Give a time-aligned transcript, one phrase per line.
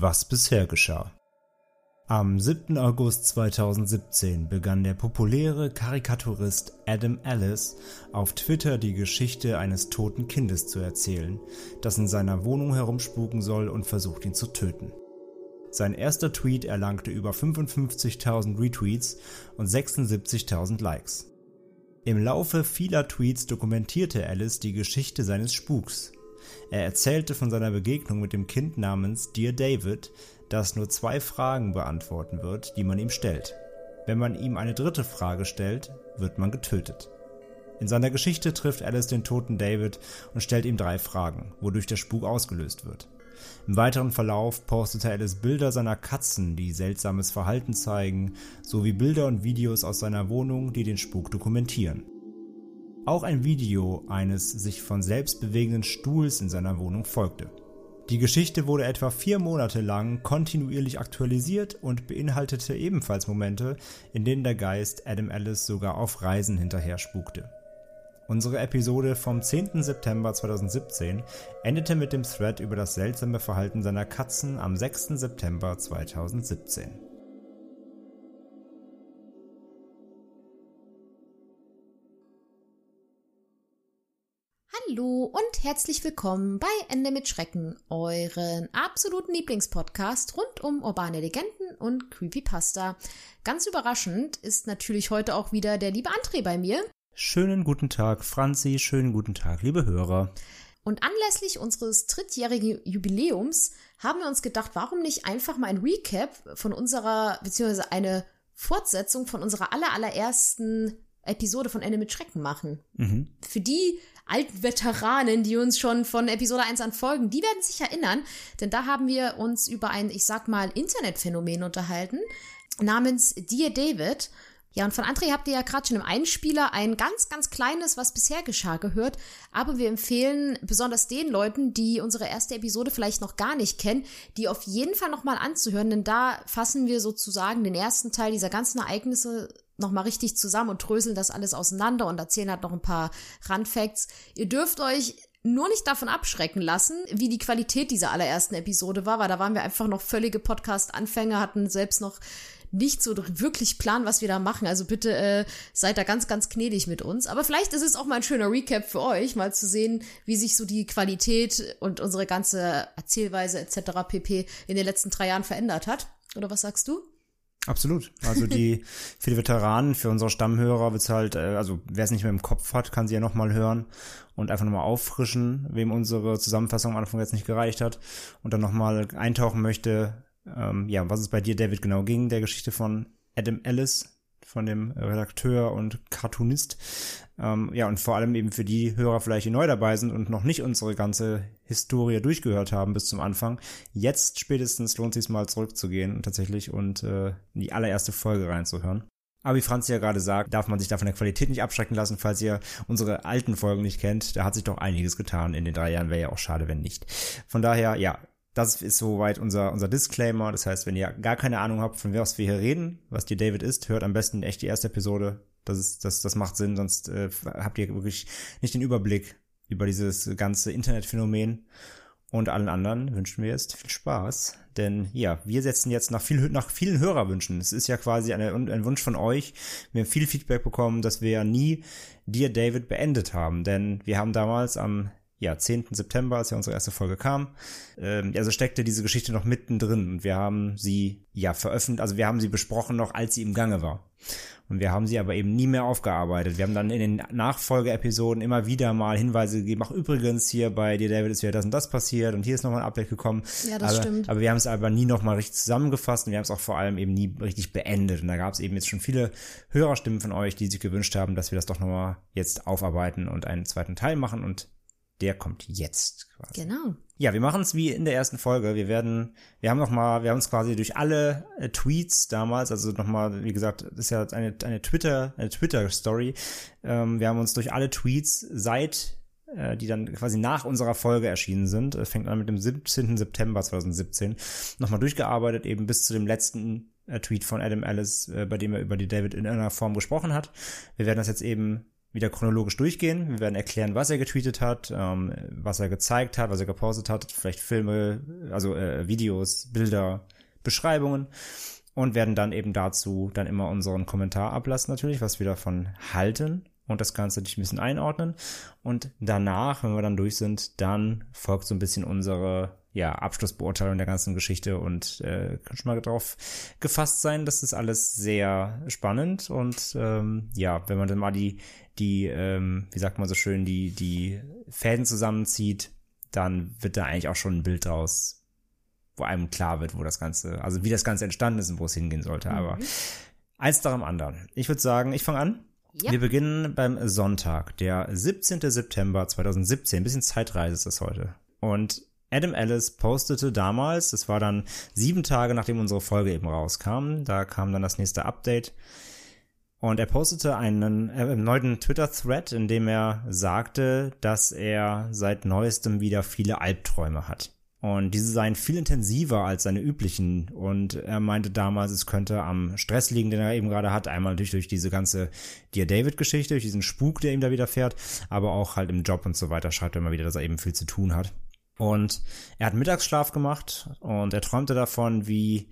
[0.00, 1.10] Was bisher geschah.
[2.06, 2.78] Am 7.
[2.78, 7.76] August 2017 begann der populäre Karikaturist Adam Ellis
[8.12, 11.40] auf Twitter die Geschichte eines toten Kindes zu erzählen,
[11.82, 14.92] das in seiner Wohnung herumspuken soll und versucht ihn zu töten.
[15.72, 19.16] Sein erster Tweet erlangte über 55.000 Retweets
[19.56, 21.26] und 76.000 Likes.
[22.04, 26.12] Im Laufe vieler Tweets dokumentierte Alice die Geschichte seines Spuks.
[26.70, 30.10] Er erzählte von seiner Begegnung mit dem Kind namens Dear David,
[30.48, 33.54] das nur zwei Fragen beantworten wird, die man ihm stellt.
[34.06, 37.10] Wenn man ihm eine dritte Frage stellt, wird man getötet.
[37.80, 40.00] In seiner Geschichte trifft Alice den toten David
[40.34, 43.08] und stellt ihm drei Fragen, wodurch der Spuk ausgelöst wird.
[43.68, 49.44] Im weiteren Verlauf postete Alice Bilder seiner Katzen, die seltsames Verhalten zeigen, sowie Bilder und
[49.44, 52.04] Videos aus seiner Wohnung, die den Spuk dokumentieren.
[53.08, 57.48] Auch ein Video eines sich von selbst bewegenden Stuhls in seiner Wohnung folgte.
[58.10, 63.78] Die Geschichte wurde etwa vier Monate lang kontinuierlich aktualisiert und beinhaltete ebenfalls Momente,
[64.12, 67.48] in denen der Geist Adam Ellis sogar auf Reisen hinterher spukte.
[68.26, 69.82] Unsere Episode vom 10.
[69.82, 71.22] September 2017
[71.64, 75.18] endete mit dem Thread über das seltsame Verhalten seiner Katzen am 6.
[75.18, 77.07] September 2017.
[84.98, 91.76] Hallo und herzlich willkommen bei Ende mit Schrecken, euren absoluten Lieblingspodcast rund um urbane Legenden
[91.78, 92.96] und Creepypasta.
[93.44, 96.82] Ganz überraschend ist natürlich heute auch wieder der liebe André bei mir.
[97.14, 100.34] Schönen guten Tag, Franzi, schönen guten Tag, liebe Hörer.
[100.82, 103.70] Und anlässlich unseres drittjährigen Jubiläums
[104.00, 109.28] haben wir uns gedacht, warum nicht einfach mal ein Recap von unserer, beziehungsweise eine Fortsetzung
[109.28, 112.80] von unserer aller, allerersten Episode von Ende mit Schrecken machen.
[112.94, 113.28] Mhm.
[113.46, 113.98] Für die
[114.28, 118.22] alten Veteranen, die uns schon von Episode 1 an folgen, die werden sich erinnern,
[118.60, 122.20] denn da haben wir uns über ein, ich sag mal, Internetphänomen unterhalten,
[122.80, 124.30] namens Dear David.
[124.74, 127.96] Ja, und von André habt ihr ja gerade schon im Einspieler ein ganz, ganz kleines,
[127.96, 129.16] was bisher geschah, gehört.
[129.50, 134.04] Aber wir empfehlen besonders den Leuten, die unsere erste Episode vielleicht noch gar nicht kennen,
[134.36, 138.50] die auf jeden Fall nochmal anzuhören, denn da fassen wir sozusagen den ersten Teil dieser
[138.50, 142.82] ganzen Ereignisse nochmal richtig zusammen und dröseln das alles auseinander und erzählen halt noch ein
[142.82, 143.10] paar
[143.46, 144.08] Randfacts.
[144.34, 149.18] Ihr dürft euch nur nicht davon abschrecken lassen, wie die Qualität dieser allerersten Episode war,
[149.18, 152.18] weil da waren wir einfach noch völlige Podcast-Anfänger, hatten selbst noch
[152.70, 154.66] nicht so wirklich Plan, was wir da machen.
[154.66, 157.26] Also bitte äh, seid da ganz, ganz gnädig mit uns.
[157.26, 160.36] Aber vielleicht ist es auch mal ein schöner Recap für euch, mal zu sehen, wie
[160.36, 164.06] sich so die Qualität und unsere ganze Erzählweise etc.
[164.06, 164.46] pp.
[164.66, 166.08] in den letzten drei Jahren verändert hat.
[166.36, 167.00] Oder was sagst du?
[167.68, 168.10] Absolut.
[168.26, 168.82] Also die
[169.18, 172.42] für die Veteranen, für unsere Stammhörer wird's halt, äh, also wer es nicht mehr im
[172.42, 173.86] Kopf hat, kann sie ja nochmal hören
[174.34, 178.00] und einfach nochmal auffrischen, wem unsere Zusammenfassung am Anfang jetzt nicht gereicht hat
[178.42, 180.24] und dann nochmal eintauchen möchte,
[180.56, 183.06] ähm, ja, was es bei dir, David, genau ging, der Geschichte von
[183.36, 184.17] Adam Ellis,
[184.48, 186.78] von dem Redakteur und Cartoonist.
[187.38, 190.30] Ähm, ja, und vor allem eben für die Hörer vielleicht, die neu dabei sind und
[190.30, 193.60] noch nicht unsere ganze Historie durchgehört haben bis zum Anfang.
[193.92, 199.04] Jetzt spätestens lohnt es sich mal zurückzugehen tatsächlich und äh, in die allererste Folge reinzuhören.
[199.42, 201.94] Aber wie Franz ja gerade sagt, darf man sich da von der Qualität nicht abschrecken
[201.94, 204.34] lassen, falls ihr unsere alten Folgen nicht kennt.
[204.34, 206.80] Da hat sich doch einiges getan in den drei Jahren, wäre ja auch schade, wenn
[206.80, 207.06] nicht.
[207.46, 208.18] Von daher, ja,
[208.58, 210.50] das ist soweit unser, unser Disclaimer.
[210.50, 213.36] Das heißt, wenn ihr gar keine Ahnung habt, von was wir hier reden, was die
[213.36, 215.44] David ist, hört am besten echt die erste Episode.
[215.64, 218.26] Das ist, das, das macht Sinn, sonst äh, habt ihr wirklich
[218.60, 219.36] nicht den Überblick
[219.68, 221.66] über dieses ganze Internetphänomen.
[222.30, 224.58] Und allen anderen wünschen wir jetzt viel Spaß.
[224.76, 227.60] Denn ja, wir setzen jetzt nach, viel, nach vielen Hörerwünschen.
[227.60, 229.54] Es ist ja quasi eine, ein Wunsch von euch.
[229.92, 231.84] Wir haben viel Feedback bekommen, dass wir ja nie
[232.26, 233.62] Dear David beendet haben.
[233.62, 235.86] Denn wir haben damals am ja, 10.
[235.90, 237.48] September, als ja unsere erste Folge kam.
[237.96, 242.26] Ähm, also steckte diese Geschichte noch mittendrin und wir haben sie ja veröffentlicht, also wir
[242.26, 244.04] haben sie besprochen noch, als sie im Gange war.
[244.68, 246.58] Und wir haben sie aber eben nie mehr aufgearbeitet.
[246.58, 250.98] Wir haben dann in den Nachfolgeepisoden immer wieder mal Hinweise gegeben, ach übrigens, hier bei
[250.98, 253.44] dir David ist wieder das und das passiert und hier ist nochmal ein Update gekommen.
[253.70, 254.28] Ja, das aber, stimmt.
[254.28, 256.76] Aber wir haben es aber nie nochmal richtig zusammengefasst und wir haben es auch vor
[256.76, 258.20] allem eben nie richtig beendet.
[258.20, 259.30] Und da gab es eben jetzt schon viele
[259.70, 263.46] Hörerstimmen von euch, die sich gewünscht haben, dass wir das doch nochmal jetzt aufarbeiten und
[263.46, 264.68] einen zweiten Teil machen und
[265.20, 266.62] der kommt jetzt quasi.
[266.62, 266.94] Genau.
[267.16, 268.76] Ja, wir machen es wie in der ersten Folge.
[268.76, 272.70] Wir werden, wir haben noch mal, wir haben uns quasi durch alle äh, Tweets damals,
[272.70, 276.34] also noch mal, wie gesagt, das ist ja eine, eine Twitter, eine Twitter-Story.
[276.84, 279.18] Ähm, wir haben uns durch alle Tweets seit
[279.56, 283.16] äh, die dann quasi nach unserer Folge erschienen sind, äh, fängt an mit dem 17.
[283.16, 284.36] September 2017,
[284.78, 288.74] nochmal durchgearbeitet, eben bis zu dem letzten äh, Tweet von Adam Ellis, äh, bei dem
[288.74, 290.52] er über die David in einer Form gesprochen hat.
[290.96, 293.28] Wir werden das jetzt eben wieder chronologisch durchgehen.
[293.30, 297.10] Wir werden erklären, was er getweetet hat, ähm, was er gezeigt hat, was er gepostet
[297.10, 300.26] hat, vielleicht Filme, also äh, Videos, Bilder,
[300.62, 301.26] Beschreibungen
[301.94, 306.64] und werden dann eben dazu dann immer unseren Kommentar ablassen natürlich, was wir davon halten
[306.86, 308.34] und das Ganze natürlich ein bisschen einordnen.
[308.82, 313.98] Und danach, wenn wir dann durch sind, dann folgt so ein bisschen unsere ja, Abschlussbeurteilung
[313.98, 316.36] der ganzen Geschichte und äh, kann schon mal darauf
[316.80, 321.60] gefasst sein, das ist alles sehr spannend und ähm, ja, wenn man dann mal die
[321.98, 325.90] die, ähm, wie sagt man so schön, die, die Fäden zusammenzieht,
[326.30, 328.44] dann wird da eigentlich auch schon ein Bild draus,
[329.16, 331.86] wo einem klar wird, wo das Ganze, also wie das Ganze entstanden ist und wo
[331.86, 332.50] es hingehen sollte.
[332.50, 332.54] Mhm.
[332.54, 332.78] Aber
[333.58, 334.48] eins darum anderen.
[334.54, 335.64] Ich würde sagen, ich fange an.
[336.02, 336.12] Ja.
[336.12, 338.60] Wir beginnen beim Sonntag, der 17.
[338.70, 339.98] September 2017.
[339.98, 341.34] Ein bisschen Zeitreise ist das heute.
[341.60, 344.64] Und Adam Ellis postete damals, das war dann
[344.94, 348.74] sieben Tage nachdem unsere Folge eben rauskam, da kam dann das nächste Update,
[349.80, 356.00] und er postete einen äh, neuen Twitter-Thread, in dem er sagte, dass er seit neuestem
[356.00, 357.52] wieder viele Albträume hat.
[357.80, 360.48] Und diese seien viel intensiver als seine üblichen.
[360.48, 364.08] Und er meinte damals, es könnte am Stress liegen, den er eben gerade hat.
[364.08, 365.30] Einmal natürlich durch diese ganze
[365.76, 367.94] Dear David-Geschichte, durch diesen Spuk, der ihm da widerfährt,
[368.30, 370.58] aber auch halt im Job und so weiter schreibt er immer wieder, dass er eben
[370.58, 371.32] viel zu tun hat.
[371.78, 372.22] Und
[372.58, 375.70] er hat Mittagsschlaf gemacht und er träumte davon, wie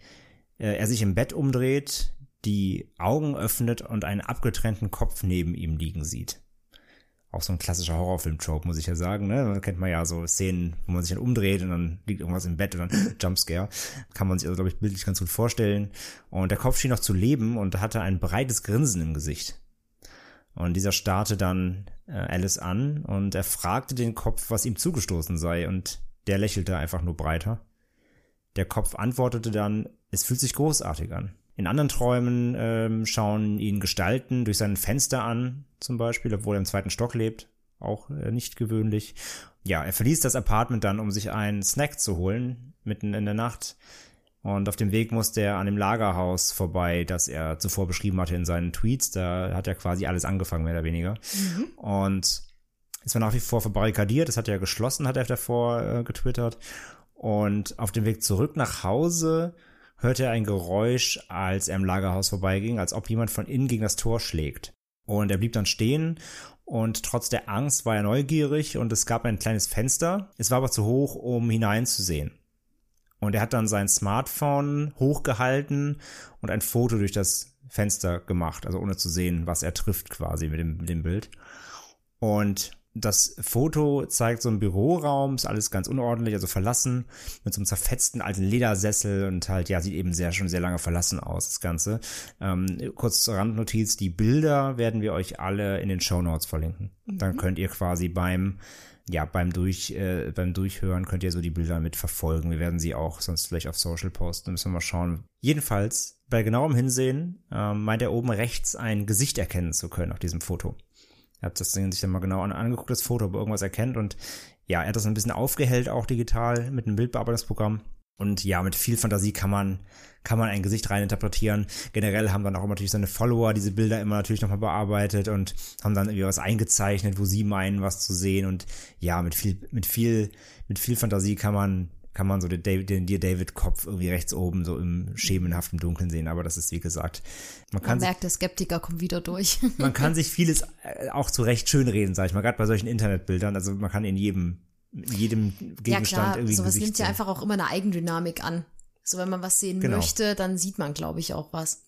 [0.59, 2.15] äh, er sich im Bett umdreht,
[2.45, 6.41] die Augen öffnet und einen abgetrennten Kopf neben ihm liegen sieht.
[7.33, 9.27] Auch so ein klassischer Horrorfilm-Trope, muss ich ja sagen.
[9.27, 9.53] Ne?
[9.53, 12.47] Da kennt man ja so Szenen, wo man sich dann umdreht und dann liegt irgendwas
[12.47, 13.69] im Bett und dann Jumpscare.
[14.15, 15.91] Kann man sich also, glaube ich, bildlich ganz gut vorstellen.
[16.31, 19.61] Und der Kopf schien noch zu leben und hatte ein breites Grinsen im Gesicht.
[20.57, 25.39] Und dieser starrte dann äh, Alice an und er fragte den Kopf, was ihm zugestoßen
[25.39, 27.61] sei, und der lächelte einfach nur breiter.
[28.57, 31.35] Der Kopf antwortete dann, es fühlt sich großartig an.
[31.57, 36.61] In anderen Träumen ähm, schauen ihn Gestalten durch sein Fenster an, zum Beispiel, obwohl er
[36.61, 37.49] im zweiten Stock lebt.
[37.79, 39.15] Auch äh, nicht gewöhnlich.
[39.63, 43.35] Ja, er verließ das Apartment dann, um sich einen Snack zu holen, mitten in der
[43.35, 43.77] Nacht.
[44.47, 48.37] Und auf dem Weg musste er an dem Lagerhaus vorbei, das er zuvor beschrieben hatte
[48.37, 49.11] in seinen Tweets.
[49.11, 51.15] Da hat er quasi alles angefangen, mehr oder weniger.
[51.35, 51.65] Mhm.
[51.75, 52.43] Und
[53.05, 54.29] es war nach wie vor verbarrikadiert.
[54.29, 56.59] Das hat er geschlossen, hat er davor äh, getwittert.
[57.15, 59.57] Und auf dem Weg zurück nach Hause
[59.99, 63.83] hörte er ein Geräusch, als er im Lagerhaus vorbeiging, als ob jemand von innen gegen
[63.83, 64.73] das Tor schlägt.
[65.07, 66.21] Und er blieb dann stehen
[66.65, 70.31] und trotz der Angst war er neugierig und es gab ein kleines Fenster.
[70.39, 72.31] Es war aber zu hoch, um hineinzusehen.
[73.21, 76.01] Und er hat dann sein Smartphone hochgehalten
[76.41, 80.49] und ein Foto durch das Fenster gemacht, also ohne zu sehen, was er trifft quasi
[80.49, 81.31] mit dem, mit dem Bild.
[82.19, 87.05] Und das Foto zeigt so einen Büroraum, ist alles ganz unordentlich, also verlassen,
[87.45, 90.79] mit so einem zerfetzten alten Ledersessel und halt, ja, sieht eben sehr, schon sehr lange
[90.79, 92.01] verlassen aus, das Ganze.
[92.41, 96.96] Ähm, kurz zur Randnotiz, die Bilder werden wir euch alle in den Show Notes verlinken.
[97.17, 97.19] Mhm.
[97.19, 98.59] Dann könnt ihr quasi beim,
[99.09, 102.51] ja, beim Durch, äh, beim Durchhören könnt ihr so die Bilder mit verfolgen.
[102.51, 105.25] Wir werden sie auch sonst vielleicht auf Social posten, müssen wir mal schauen.
[105.41, 110.19] Jedenfalls, bei genauem Hinsehen, ähm, meint er oben rechts ein Gesicht erkennen zu können auf
[110.19, 110.77] diesem Foto.
[111.41, 113.97] Er hat das Ding sich dann mal genau angeguckt, das Foto, ob er irgendwas erkennt
[113.97, 114.17] und
[114.67, 117.83] ja, er hat das ein bisschen aufgehellt, auch digital mit einem Bildbearbeitungsprogramm.
[118.19, 119.81] Und ja, mit viel Fantasie kann man,
[120.25, 121.67] kann man ein Gesicht rein interpretieren.
[121.93, 125.55] Generell haben dann auch immer natürlich seine Follower diese Bilder immer natürlich nochmal bearbeitet und
[125.85, 128.47] haben dann irgendwie was eingezeichnet, wo sie meinen, was zu sehen.
[128.47, 128.67] Und
[128.99, 130.31] ja, mit viel, mit viel,
[130.69, 134.33] mit viel Fantasie kann man kann man so den, David, den dir David-Kopf irgendwie rechts
[134.33, 136.29] oben so im schemenhaften Dunkeln sehen.
[136.29, 137.23] Aber das ist, wie gesagt,
[137.73, 137.99] man kann.
[137.99, 139.59] Man merkt, der Skeptiker kommt wieder durch.
[139.77, 142.87] man kann sich vieles äh, auch zu Recht schönreden, sag ich mal, gerade bei solchen
[142.87, 143.55] Internetbildern.
[143.55, 144.61] Also man kann in jedem,
[145.05, 148.65] jedem Gegenstand ja, klar, irgendwie sowas nimmt ja einfach auch immer eine Eigendynamik an.
[149.03, 149.97] So, wenn man was sehen genau.
[149.99, 151.83] möchte, dann sieht man, glaube ich, auch was.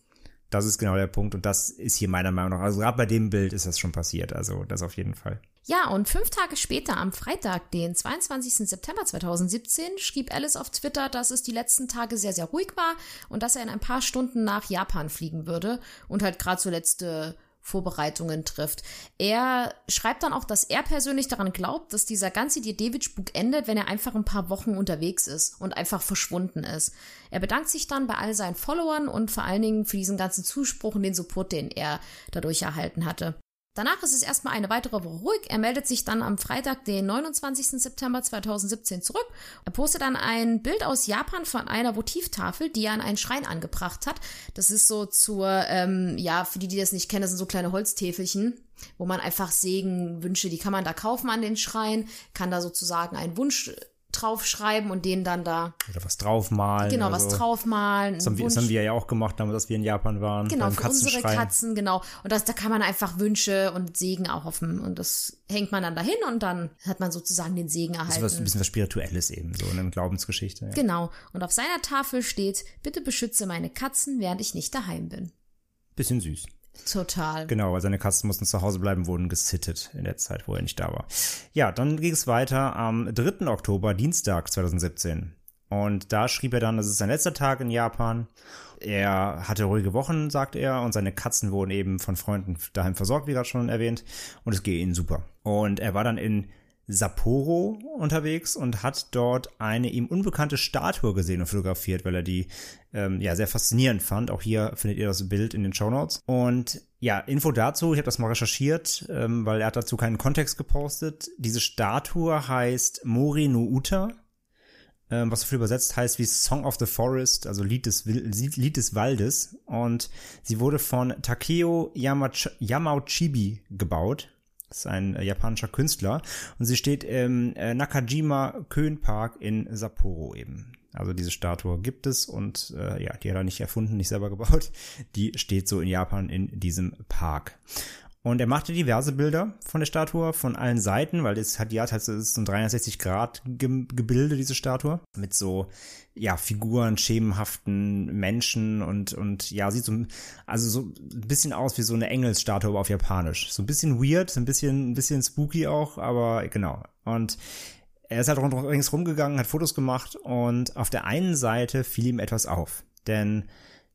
[0.50, 3.06] Das ist genau der Punkt und das ist hier meiner Meinung nach, also gerade bei
[3.06, 5.40] dem Bild ist das schon passiert, also das auf jeden Fall.
[5.64, 8.66] Ja, und fünf Tage später, am Freitag, den 22.
[8.66, 12.94] September 2017, schrieb Alice auf Twitter, dass es die letzten Tage sehr, sehr ruhig war
[13.28, 16.70] und dass er in ein paar Stunden nach Japan fliegen würde und halt gerade so
[16.70, 17.36] letzte
[17.68, 18.82] Vorbereitungen trifft.
[19.18, 23.76] Er schreibt dann auch, dass er persönlich daran glaubt, dass dieser ganze David-Spuk endet, wenn
[23.76, 26.94] er einfach ein paar Wochen unterwegs ist und einfach verschwunden ist.
[27.30, 30.44] Er bedankt sich dann bei all seinen Followern und vor allen Dingen für diesen ganzen
[30.44, 33.34] Zuspruch und den Support, den er dadurch erhalten hatte.
[33.78, 35.42] Danach ist es erstmal eine weitere Woche ruhig.
[35.46, 37.80] Er meldet sich dann am Freitag, den 29.
[37.80, 39.24] September 2017 zurück.
[39.64, 43.46] Er postet dann ein Bild aus Japan von einer Votivtafel, die er an einen Schrein
[43.46, 44.16] angebracht hat.
[44.54, 47.46] Das ist so zur, ähm, ja, für die, die das nicht kennen, das sind so
[47.46, 48.60] kleine Holztäfelchen,
[48.96, 52.60] wo man einfach Segen, Wünsche, die kann man da kaufen an den Schrein, kann da
[52.60, 53.70] sozusagen einen Wunsch
[54.20, 55.74] draufschreiben und den dann da.
[55.90, 56.90] Oder was draufmalen.
[56.90, 57.36] Genau, was so.
[57.36, 58.14] draufmalen.
[58.14, 60.48] Das haben, wir, das haben wir ja auch gemacht, damals, als wir in Japan waren.
[60.48, 62.02] Genau, für unsere Katzen, genau.
[62.22, 64.80] Und das, da kann man einfach Wünsche und Segen auch hoffen.
[64.80, 68.10] Und das hängt man dann dahin und dann hat man sozusagen den Segen erhalten.
[68.10, 70.66] Das ist was, ein bisschen was Spirituelles eben, so eine Glaubensgeschichte.
[70.66, 70.70] Ja.
[70.72, 71.10] Genau.
[71.32, 75.32] Und auf seiner Tafel steht, bitte beschütze meine Katzen, während ich nicht daheim bin.
[75.96, 76.44] Bisschen süß.
[76.90, 77.46] Total.
[77.46, 80.62] Genau, weil seine Katzen mussten zu Hause bleiben, wurden gesittet in der Zeit, wo er
[80.62, 81.06] nicht da war.
[81.52, 83.46] Ja, dann ging es weiter am 3.
[83.46, 85.34] Oktober, Dienstag 2017.
[85.68, 88.26] Und da schrieb er dann, das ist sein letzter Tag in Japan.
[88.80, 93.26] Er hatte ruhige Wochen, sagt er, und seine Katzen wurden eben von Freunden daheim versorgt,
[93.26, 94.04] wie gerade schon erwähnt.
[94.44, 95.24] Und es geht ihnen super.
[95.42, 96.48] Und er war dann in
[96.88, 102.48] Sapporo unterwegs und hat dort eine ihm unbekannte Statue gesehen und fotografiert, weil er die
[102.94, 104.30] ähm, ja sehr faszinierend fand.
[104.30, 106.22] Auch hier findet ihr das Bild in den Show Notes.
[106.24, 110.16] Und ja, Info dazu, ich habe das mal recherchiert, ähm, weil er hat dazu keinen
[110.16, 111.28] Kontext gepostet.
[111.36, 114.08] Diese Statue heißt Mori no Uta,
[115.10, 118.78] ähm, was so viel übersetzt heißt wie Song of the Forest, also Lied des, Lied
[118.78, 119.58] des Waldes.
[119.66, 120.08] Und
[120.42, 124.28] sie wurde von Takeo Yamauchibi gebaut
[124.68, 126.22] das ist ein äh, japanischer Künstler.
[126.58, 129.00] Und sie steht im äh, Nakajima Kön
[129.40, 130.72] in Sapporo eben.
[130.92, 134.30] Also diese Statue gibt es und äh, ja, die hat er nicht erfunden, nicht selber
[134.30, 134.70] gebaut.
[135.16, 137.58] Die steht so in Japan in diesem Park.
[138.22, 141.84] Und er machte diverse Bilder von der Statue von allen Seiten, weil es hat, ja,
[141.84, 145.00] es ist so ein 360 Grad Gebilde, diese Statue.
[145.16, 145.68] Mit so,
[146.14, 149.94] ja, Figuren, schemenhaften Menschen und, und ja, sieht so,
[150.46, 153.52] also so ein bisschen aus wie so eine Engelsstatue, aber auf Japanisch.
[153.52, 156.82] So ein bisschen weird, ein bisschen, ein bisschen spooky auch, aber genau.
[157.04, 157.38] Und
[158.08, 162.18] er ist halt rundherum rumgegangen, hat Fotos gemacht und auf der einen Seite fiel ihm
[162.18, 162.84] etwas auf.
[163.06, 163.44] Denn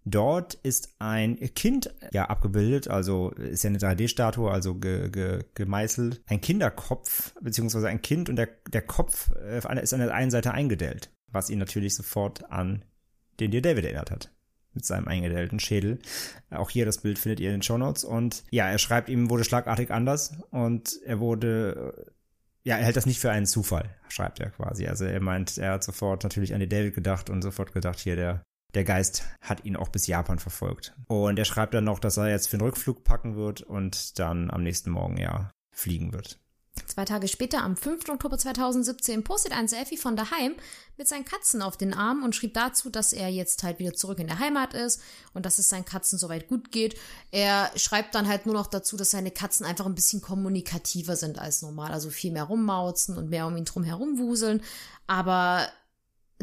[0.05, 6.21] Dort ist ein Kind ja abgebildet, also ist ja eine 3D-Statue, also ge, ge, gemeißelt.
[6.27, 10.53] Ein Kinderkopf, beziehungsweise ein Kind und der, der Kopf äh, ist an der einen Seite
[10.53, 12.83] eingedellt, was ihn natürlich sofort an
[13.39, 14.29] den dir David erinnert hat.
[14.73, 15.99] Mit seinem eingedellten Schädel.
[16.49, 18.03] Auch hier das Bild findet ihr in den Show Notes.
[18.03, 21.93] Und ja, er schreibt, ihm wurde schlagartig anders und er wurde
[22.63, 24.87] ja, er hält das nicht für einen Zufall, schreibt er quasi.
[24.87, 28.15] Also er meint, er hat sofort natürlich an die David gedacht und sofort gedacht, hier,
[28.15, 30.95] der, der Geist hat ihn auch bis Japan verfolgt.
[31.07, 34.49] Und er schreibt dann noch, dass er jetzt für den Rückflug packen wird und dann
[34.49, 36.39] am nächsten Morgen ja fliegen wird.
[36.87, 38.09] Zwei Tage später, am 5.
[38.09, 40.55] Oktober 2017, postet ein Selfie von daheim
[40.97, 44.17] mit seinen Katzen auf den Arm und schrieb dazu, dass er jetzt halt wieder zurück
[44.17, 44.99] in der Heimat ist
[45.35, 46.97] und dass es seinen Katzen soweit gut geht.
[47.29, 51.37] Er schreibt dann halt nur noch dazu, dass seine Katzen einfach ein bisschen kommunikativer sind
[51.37, 54.63] als normal, also viel mehr rummauzen und mehr um ihn drum herum wuseln.
[55.05, 55.67] Aber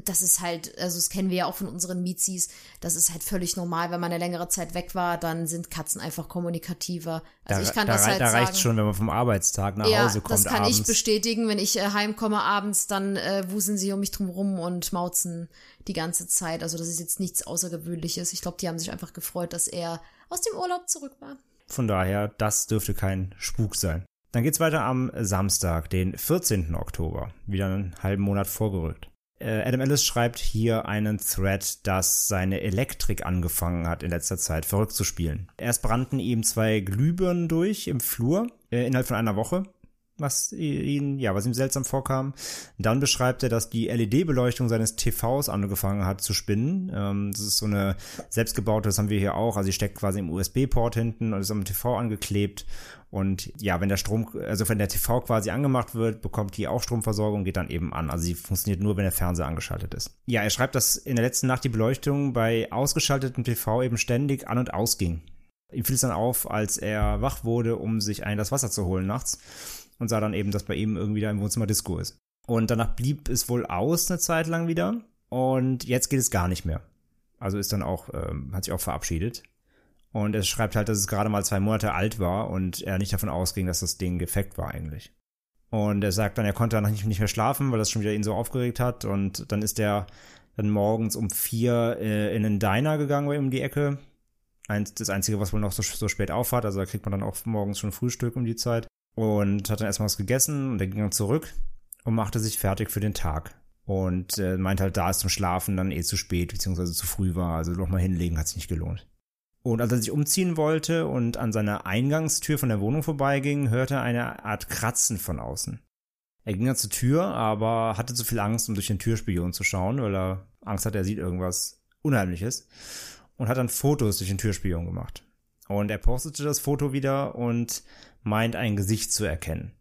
[0.05, 2.49] das ist halt, also das kennen wir ja auch von unseren Mizis,
[2.81, 6.01] das ist halt völlig normal, wenn man eine längere Zeit weg war, dann sind Katzen
[6.01, 7.23] einfach kommunikativer.
[7.45, 9.89] Also da, ich kann da, das halt da reicht schon, wenn man vom Arbeitstag nach
[9.89, 10.79] ja, Hause kommt das kann abends.
[10.79, 14.59] ich bestätigen, wenn ich äh, heimkomme abends, dann äh, wuseln sie um mich drum rum
[14.59, 15.49] und mauzen
[15.89, 16.63] die ganze Zeit.
[16.63, 18.33] Also das ist jetzt nichts Außergewöhnliches.
[18.33, 21.37] Ich glaube, die haben sich einfach gefreut, dass er aus dem Urlaub zurück war.
[21.67, 24.05] Von daher, das dürfte kein Spuk sein.
[24.33, 26.75] Dann geht's weiter am Samstag, den 14.
[26.77, 27.31] Oktober.
[27.47, 29.10] Wieder einen halben Monat vorgerückt.
[29.41, 34.67] Äh, Adam Ellis schreibt hier einen Thread, dass seine Elektrik angefangen hat in letzter Zeit
[34.67, 35.49] verrückt zu spielen.
[35.57, 39.65] Erst brannten ihm zwei Glühbirnen durch im Flur äh, innerhalb von einer Woche
[40.21, 42.35] was ihn, ja, was ihm seltsam vorkam.
[42.79, 46.91] Dann beschreibt er, dass die LED-Beleuchtung seines TVs angefangen hat zu spinnen.
[46.95, 47.97] Ähm, das ist so eine
[48.29, 49.57] selbstgebaute, das haben wir hier auch.
[49.57, 52.67] Also sie steckt quasi im USB-Port hinten und ist am TV angeklebt.
[53.11, 56.83] Und ja, wenn der Strom, also wenn der TV quasi angemacht wird, bekommt die auch
[56.83, 58.09] Stromversorgung, geht dann eben an.
[58.09, 60.17] Also sie funktioniert nur, wenn der Fernseher angeschaltet ist.
[60.27, 64.47] Ja, er schreibt, dass in der letzten Nacht die Beleuchtung bei ausgeschaltetem TV eben ständig
[64.47, 65.23] an und ausging.
[65.73, 68.87] Ihm fiel es dann auf, als er wach wurde, um sich ein das Wasser zu
[68.87, 69.39] holen nachts
[70.01, 72.19] und sah dann eben, dass bei ihm irgendwie da im Wohnzimmer Disco ist.
[72.47, 76.49] Und danach blieb es wohl aus eine Zeit lang wieder und jetzt geht es gar
[76.49, 76.83] nicht mehr.
[77.39, 79.45] Also ist dann auch, ähm, hat sich auch verabschiedet.
[80.13, 83.13] Und er schreibt halt, dass es gerade mal zwei Monate alt war und er nicht
[83.13, 85.13] davon ausging, dass das Ding defekt war eigentlich.
[85.71, 88.13] Und er sagt dann, er konnte danach nicht, nicht mehr schlafen, weil das schon wieder
[88.13, 89.05] ihn so aufgeregt hat.
[89.05, 90.09] Und dann ist er
[90.57, 93.99] dann morgens um vier äh, in einen Diner gegangen bei ihm um die Ecke.
[94.67, 96.65] Eins, das Einzige, was wohl noch so, so spät aufhat.
[96.65, 98.89] Also da kriegt man dann auch morgens schon Frühstück um die Zeit.
[99.15, 101.53] Und hat dann erstmal was gegessen und er ging dann zurück
[102.05, 103.55] und machte sich fertig für den Tag.
[103.85, 107.35] Und äh, meint halt, da es zum Schlafen dann eh zu spät, beziehungsweise zu früh
[107.35, 107.57] war.
[107.57, 109.07] Also nochmal hinlegen hat sich nicht gelohnt.
[109.63, 113.95] Und als er sich umziehen wollte und an seiner Eingangstür von der Wohnung vorbeiging, hörte
[113.95, 115.81] er eine Art Kratzen von außen.
[116.45, 119.65] Er ging dann zur Tür, aber hatte zu viel Angst, um durch den Türspion zu
[119.65, 122.67] schauen, weil er Angst hatte, er sieht irgendwas Unheimliches.
[123.37, 125.25] Und hat dann Fotos durch den Türspion gemacht.
[125.69, 127.83] Und er postete das Foto wieder und
[128.23, 129.73] meint ein Gesicht zu erkennen.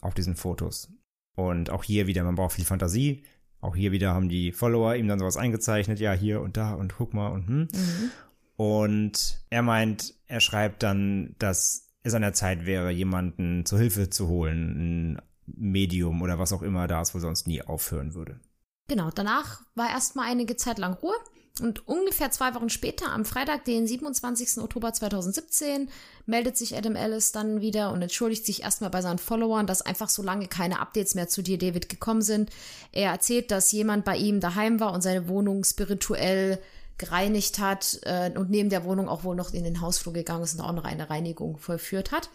[0.00, 0.92] Auf diesen Fotos.
[1.34, 3.24] Und auch hier wieder, man braucht viel Fantasie.
[3.60, 5.98] Auch hier wieder haben die Follower ihm dann sowas eingezeichnet.
[5.98, 7.60] Ja, hier und da und guck mal und hm.
[7.60, 8.10] Mhm.
[8.56, 14.10] Und er meint, er schreibt dann, dass es an der Zeit wäre, jemanden zur Hilfe
[14.10, 18.40] zu holen, ein Medium oder was auch immer da es wohl sonst nie aufhören würde.
[18.86, 21.14] Genau, danach war erstmal einige Zeit lang Ruhe.
[21.60, 24.58] Und ungefähr zwei Wochen später, am Freitag, den 27.
[24.58, 25.88] Oktober 2017,
[26.26, 30.08] meldet sich Adam Ellis dann wieder und entschuldigt sich erstmal bei seinen Followern, dass einfach
[30.08, 32.50] so lange keine Updates mehr zu dir, David, gekommen sind.
[32.90, 36.58] Er erzählt, dass jemand bei ihm daheim war und seine Wohnung spirituell
[36.96, 40.54] gereinigt hat äh, und neben der Wohnung auch wohl noch in den Hausflur gegangen ist
[40.54, 42.30] und auch noch eine Reinigung vollführt hat.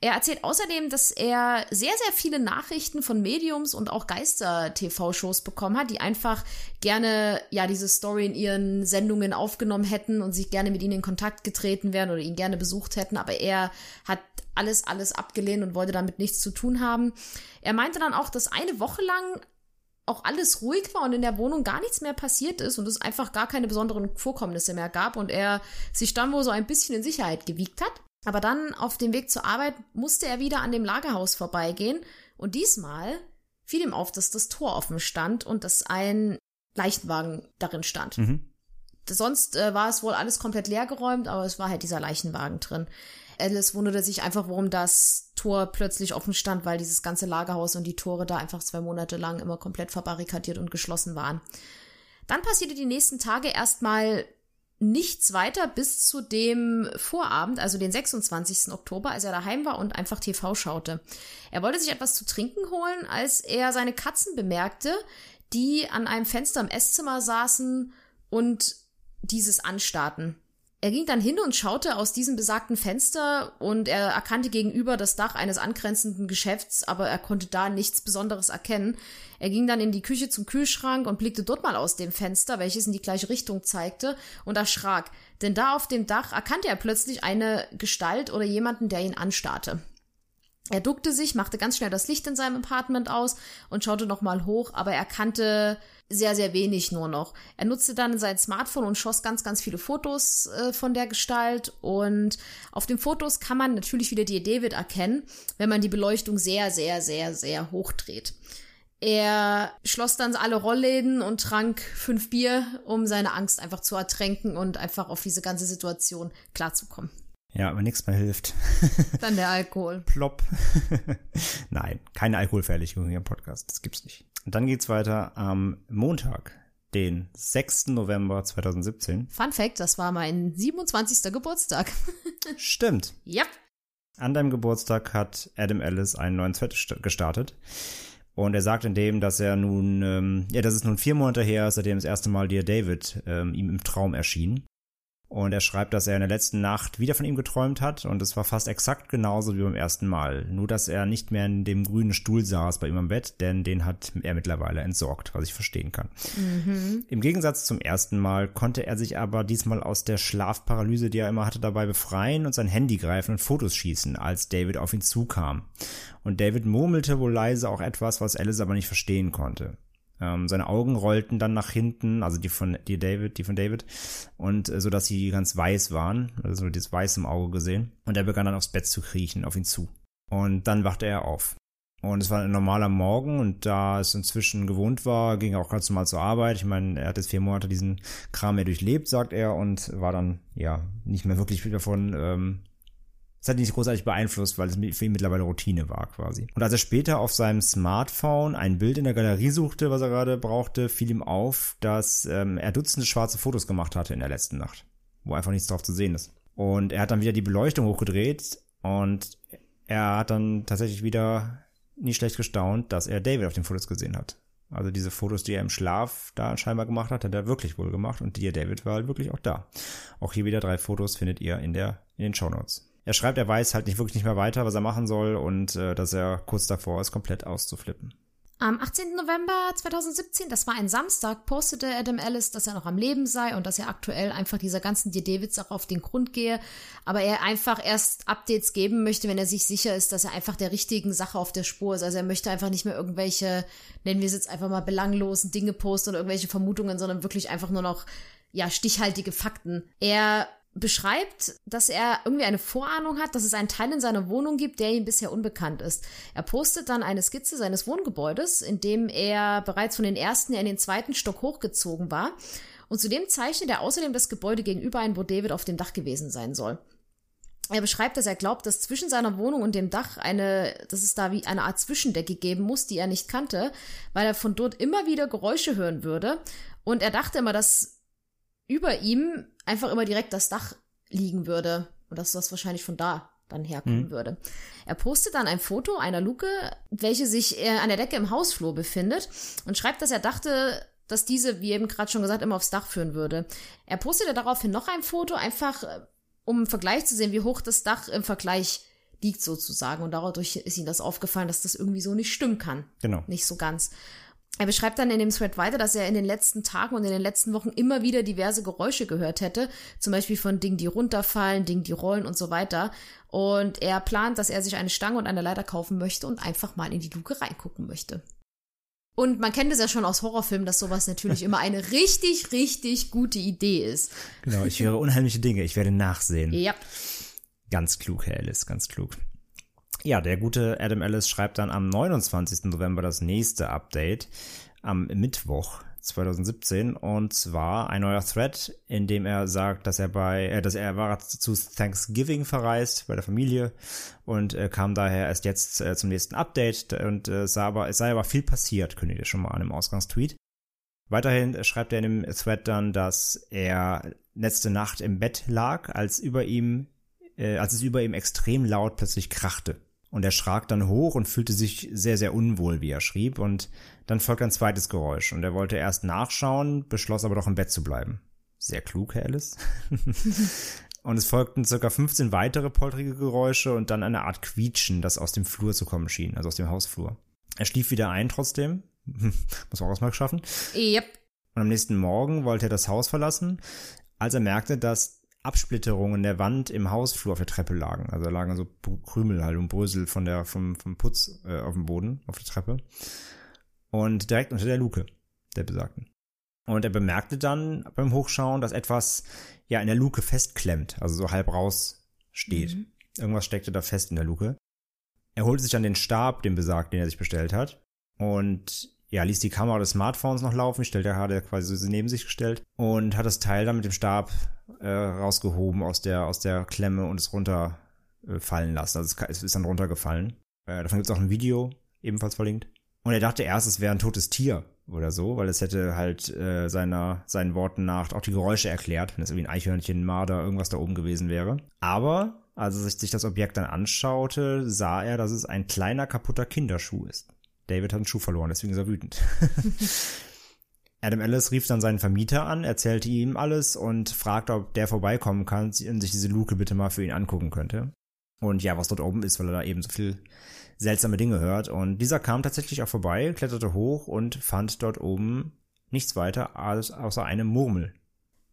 [0.00, 5.78] Er erzählt außerdem, dass er sehr, sehr viele Nachrichten von Mediums und auch Geister-TV-Shows bekommen
[5.78, 6.44] hat, die einfach
[6.80, 11.02] gerne ja diese Story in ihren Sendungen aufgenommen hätten und sich gerne mit ihnen in
[11.02, 13.70] Kontakt getreten wären oder ihn gerne besucht hätten, aber er
[14.04, 14.18] hat
[14.54, 17.12] alles, alles abgelehnt und wollte damit nichts zu tun haben.
[17.62, 19.40] Er meinte dann auch, dass eine Woche lang
[20.06, 23.00] auch alles ruhig war und in der Wohnung gar nichts mehr passiert ist und es
[23.00, 25.60] einfach gar keine besonderen Vorkommnisse mehr gab und er
[25.92, 27.92] sich dann wohl so ein bisschen in Sicherheit gewiegt hat.
[28.24, 32.00] Aber dann auf dem Weg zur Arbeit musste er wieder an dem Lagerhaus vorbeigehen
[32.36, 33.18] und diesmal
[33.64, 36.38] fiel ihm auf, dass das Tor offen stand und dass ein
[36.76, 38.18] Leichenwagen darin stand.
[38.18, 38.52] Mhm.
[39.08, 42.86] Sonst äh, war es wohl alles komplett leergeräumt, aber es war halt dieser Leichenwagen drin.
[43.42, 47.84] Alice wunderte sich einfach, warum das Tor plötzlich offen stand, weil dieses ganze Lagerhaus und
[47.84, 51.40] die Tore da einfach zwei Monate lang immer komplett verbarrikadiert und geschlossen waren.
[52.26, 54.24] Dann passierte die nächsten Tage erstmal
[54.78, 58.72] nichts weiter bis zu dem Vorabend, also den 26.
[58.72, 61.00] Oktober, als er daheim war und einfach TV schaute.
[61.50, 64.92] Er wollte sich etwas zu trinken holen, als er seine Katzen bemerkte,
[65.52, 67.92] die an einem Fenster im Esszimmer saßen
[68.30, 68.76] und
[69.22, 70.36] dieses anstarrten.
[70.84, 75.14] Er ging dann hin und schaute aus diesem besagten Fenster und er erkannte gegenüber das
[75.14, 78.98] Dach eines angrenzenden Geschäfts, aber er konnte da nichts Besonderes erkennen.
[79.38, 82.58] Er ging dann in die Küche zum Kühlschrank und blickte dort mal aus dem Fenster,
[82.58, 86.74] welches in die gleiche Richtung zeigte, und erschrak, denn da auf dem Dach erkannte er
[86.74, 89.80] plötzlich eine Gestalt oder jemanden, der ihn anstarrte.
[90.70, 93.36] Er duckte sich, machte ganz schnell das Licht in seinem Apartment aus
[93.70, 95.78] und schaute nochmal hoch, aber er kannte
[96.12, 97.34] sehr, sehr wenig nur noch.
[97.56, 101.72] Er nutzte dann sein Smartphone und schoss ganz, ganz viele Fotos äh, von der Gestalt.
[101.80, 102.38] Und
[102.70, 105.24] auf den Fotos kann man natürlich wieder die David erkennen,
[105.58, 108.34] wenn man die Beleuchtung sehr, sehr, sehr, sehr hoch dreht.
[109.00, 114.56] Er schloss dann alle Rollläden und trank fünf Bier, um seine Angst einfach zu ertränken
[114.56, 117.10] und einfach auf diese ganze Situation klarzukommen.
[117.52, 118.54] Ja, aber nichts mehr hilft.
[119.20, 120.02] Dann der Alkohol.
[120.06, 120.42] Plopp.
[121.70, 123.68] Nein, keine Alkoholverherrlichung hier im Podcast.
[123.68, 124.24] Das gibt's nicht.
[124.44, 126.52] Und dann geht's weiter am Montag,
[126.94, 127.88] den 6.
[127.88, 129.28] November 2017.
[129.28, 131.32] Fun Fact, das war mein 27.
[131.32, 131.92] Geburtstag.
[132.56, 133.14] Stimmt.
[133.26, 133.46] Yep.
[134.18, 137.54] An deinem Geburtstag hat Adam Ellis einen neuen Thread gestartet.
[138.34, 141.42] Und er sagt in dem, dass er nun, ähm, ja, dass es nun vier Monate
[141.42, 144.64] her ist, seitdem das erste Mal Dear David ähm, ihm im Traum erschien.
[145.32, 148.20] Und er schreibt, dass er in der letzten Nacht wieder von ihm geträumt hat und
[148.20, 150.44] es war fast exakt genauso wie beim ersten Mal.
[150.50, 153.64] Nur, dass er nicht mehr in dem grünen Stuhl saß bei ihm am Bett, denn
[153.64, 156.10] den hat er mittlerweile entsorgt, was ich verstehen kann.
[156.36, 157.06] Mhm.
[157.08, 161.30] Im Gegensatz zum ersten Mal konnte er sich aber diesmal aus der Schlafparalyse, die er
[161.30, 165.00] immer hatte, dabei befreien und sein Handy greifen und Fotos schießen, als David auf ihn
[165.00, 165.62] zukam.
[166.24, 169.78] Und David murmelte wohl leise auch etwas, was Alice aber nicht verstehen konnte.
[170.22, 173.84] Ähm, seine Augen rollten dann nach hinten, also die von die David, die von David,
[174.36, 177.90] und äh, so dass sie ganz weiß waren, also das Weiß im Auge gesehen.
[178.04, 179.88] Und er begann dann aufs Bett zu kriechen, auf ihn zu.
[180.30, 181.56] Und dann wachte er auf.
[182.02, 185.70] Und es war ein normaler Morgen und da es inzwischen gewohnt war, ging er auch
[185.70, 186.56] ganz normal zur Arbeit.
[186.56, 188.00] Ich meine, er hat jetzt vier Monate diesen
[188.32, 192.60] Kram mehr durchlebt, sagt er, und war dann, ja, nicht mehr wirklich davon ähm,
[193.42, 196.46] es hat ihn nicht großartig beeinflusst, weil es für ihn mittlerweile Routine war quasi.
[196.54, 200.10] Und als er später auf seinem Smartphone ein Bild in der Galerie suchte, was er
[200.10, 204.28] gerade brauchte, fiel ihm auf, dass ähm, er Dutzende schwarze Fotos gemacht hatte in der
[204.28, 204.86] letzten Nacht,
[205.24, 206.32] wo einfach nichts drauf zu sehen ist.
[206.54, 209.36] Und er hat dann wieder die Beleuchtung hochgedreht und
[209.88, 211.64] er hat dann tatsächlich wieder
[211.96, 214.36] nie schlecht gestaunt, dass er David auf den Fotos gesehen hat.
[214.70, 217.90] Also diese Fotos, die er im Schlaf da scheinbar gemacht hat, hat er wirklich wohl
[217.90, 219.66] gemacht und die David war halt wirklich auch da.
[220.20, 222.91] Auch hier wieder drei Fotos findet ihr in der in den Show Notes.
[223.04, 225.74] Er schreibt, er weiß halt nicht wirklich nicht mehr weiter, was er machen soll und
[225.76, 228.14] äh, dass er kurz davor ist, komplett auszuflippen.
[228.62, 229.16] Am 18.
[229.16, 233.56] November 2017, das war ein Samstag, postete Adam Ellis, dass er noch am Leben sei
[233.56, 236.60] und dass er aktuell einfach dieser ganzen Davids auch auf den Grund gehe,
[237.04, 240.54] aber er einfach erst Updates geben möchte, wenn er sich sicher ist, dass er einfach
[240.54, 242.04] der richtigen Sache auf der Spur ist.
[242.04, 243.64] Also er möchte einfach nicht mehr irgendwelche,
[244.04, 247.70] nennen wir es jetzt einfach mal belanglosen Dinge posten oder irgendwelche Vermutungen, sondern wirklich einfach
[247.70, 248.06] nur noch,
[248.52, 249.82] ja, stichhaltige Fakten.
[249.98, 254.56] Er beschreibt, dass er irgendwie eine Vorahnung hat, dass es einen Teil in seiner Wohnung
[254.56, 256.04] gibt, der ihm bisher unbekannt ist.
[256.34, 260.64] Er postet dann eine Skizze seines Wohngebäudes, in dem er bereits von den ersten in
[260.64, 262.32] den zweiten Stock hochgezogen war.
[262.88, 266.30] Und zudem zeichnet er außerdem das Gebäude gegenüber ein, wo David auf dem Dach gewesen
[266.30, 266.78] sein soll.
[267.70, 271.14] Er beschreibt, dass er glaubt, dass zwischen seiner Wohnung und dem Dach eine, dass es
[271.14, 273.72] da wie eine Art Zwischendecke geben muss, die er nicht kannte,
[274.12, 276.38] weil er von dort immer wieder Geräusche hören würde.
[276.84, 278.01] Und er dachte immer, dass
[278.68, 280.74] über ihm einfach immer direkt das Dach
[281.08, 284.10] liegen würde und dass das wahrscheinlich von da dann herkommen mhm.
[284.10, 284.36] würde.
[284.86, 286.46] Er postet dann ein Foto einer Luke,
[286.90, 289.28] welche sich äh, an der Decke im Hausflur befindet
[289.66, 292.86] und schreibt, dass er dachte, dass diese, wie eben gerade schon gesagt, immer aufs Dach
[292.86, 293.46] führen würde.
[293.86, 296.00] Er postete daraufhin noch ein Foto, einfach äh,
[296.44, 298.84] um im Vergleich zu sehen, wie hoch das Dach im Vergleich
[299.22, 300.02] liegt sozusagen.
[300.02, 302.84] Und dadurch ist ihm das aufgefallen, dass das irgendwie so nicht stimmen kann.
[303.00, 303.22] Genau.
[303.26, 303.90] Nicht so ganz.
[304.58, 307.10] Er beschreibt dann in dem Thread weiter, dass er in den letzten Tagen und in
[307.10, 311.64] den letzten Wochen immer wieder diverse Geräusche gehört hätte, zum Beispiel von Dingen, die runterfallen,
[311.64, 312.92] Dingen, die rollen und so weiter.
[313.28, 316.76] Und er plant, dass er sich eine Stange und eine Leiter kaufen möchte und einfach
[316.76, 318.22] mal in die Luke reingucken möchte.
[319.14, 323.10] Und man kennt es ja schon aus Horrorfilmen, dass sowas natürlich immer eine richtig, richtig
[323.10, 324.12] gute Idee ist.
[324.42, 326.52] Genau, ich höre unheimliche Dinge, ich werde nachsehen.
[326.52, 326.74] Ja.
[327.70, 329.16] Ganz klug, Herr Ellis, ganz klug.
[330.04, 332.64] Ja, der gute Adam Ellis schreibt dann am 29.
[332.64, 334.28] November das nächste Update
[334.82, 340.46] am Mittwoch 2017 und zwar ein neuer Thread, in dem er sagt, dass er bei,
[340.46, 343.72] äh, dass er war zu Thanksgiving verreist bei der Familie
[344.24, 347.98] und äh, kam daher erst jetzt äh, zum nächsten Update und äh, sah aber, es
[347.98, 350.36] sei aber viel passiert, kündigt er schon mal an im Ausgangstweet.
[351.10, 356.18] Weiterhin schreibt er in dem Thread dann, dass er letzte Nacht im Bett lag, als
[356.18, 356.88] über ihm,
[357.36, 359.76] äh, als es über ihm extrem laut plötzlich krachte.
[360.12, 363.38] Und er schrak dann hoch und fühlte sich sehr, sehr unwohl, wie er schrieb.
[363.38, 363.70] Und
[364.06, 365.32] dann folgte ein zweites Geräusch.
[365.32, 368.20] Und er wollte erst nachschauen, beschloss aber doch im Bett zu bleiben.
[368.58, 369.56] Sehr klug, Herr Alice.
[371.02, 375.32] und es folgten circa 15 weitere poltrige Geräusche und dann eine Art Quietschen, das aus
[375.32, 377.16] dem Flur zu kommen schien, also aus dem Hausflur.
[377.56, 378.82] Er schlief wieder ein trotzdem.
[379.06, 380.42] Muss auch erstmal schaffen.
[380.74, 381.06] Yep.
[381.54, 383.62] Und am nächsten Morgen wollte er das Haus verlassen,
[384.18, 388.08] als er merkte, dass Absplitterungen der Wand im Hausflur auf der Treppe lagen.
[388.10, 388.66] Also da lagen so
[389.04, 392.46] Krümel halt und Brösel von der, vom, vom Putz äh, auf dem Boden, auf der
[392.46, 392.76] Treppe.
[393.90, 395.06] Und direkt unter der Luke,
[395.56, 396.08] der besagten.
[396.66, 399.24] Und er bemerkte dann beim Hochschauen, dass etwas
[399.66, 402.76] ja in der Luke festklemmt, also so halb raus steht.
[402.76, 402.86] Mhm.
[403.18, 404.56] Irgendwas steckte da fest in der Luke.
[405.34, 407.84] Er holte sich dann den Stab, den besagten, den er sich bestellt hat.
[408.16, 412.24] Und ja, ließ die Kamera des Smartphones noch laufen, stellte er hatte quasi neben sich
[412.24, 414.30] gestellt und hat das Teil dann mit dem Stab
[414.80, 418.98] äh, rausgehoben aus der, aus der Klemme und es runterfallen äh, lassen.
[418.98, 420.32] Also es, es, ist dann runtergefallen.
[420.66, 421.70] Äh, davon gibt es auch ein Video,
[422.00, 422.66] ebenfalls verlinkt.
[423.04, 426.34] Und er dachte erst, es wäre ein totes Tier oder so, weil es hätte halt
[426.34, 430.04] äh, seiner, seinen Worten nach auch die Geräusche erklärt, wenn es irgendwie ein Eichhörnchen, ein
[430.06, 431.58] Marder, irgendwas da oben gewesen wäre.
[431.80, 436.46] Aber als er sich das Objekt dann anschaute, sah er, dass es ein kleiner kaputter
[436.46, 437.28] Kinderschuh ist.
[437.72, 439.20] David hat einen Schuh verloren, deswegen ist er wütend.
[441.00, 445.46] Adam Ellis rief dann seinen Vermieter an, erzählte ihm alles und fragte, ob der vorbeikommen
[445.46, 447.92] kann und sich diese Luke bitte mal für ihn angucken könnte.
[448.40, 450.18] Und ja, was dort oben ist, weil er da eben so viel
[450.78, 451.68] seltsame Dinge hört.
[451.68, 455.52] Und dieser kam tatsächlich auch vorbei, kletterte hoch und fand dort oben
[455.90, 457.94] nichts weiter als außer eine Murmel.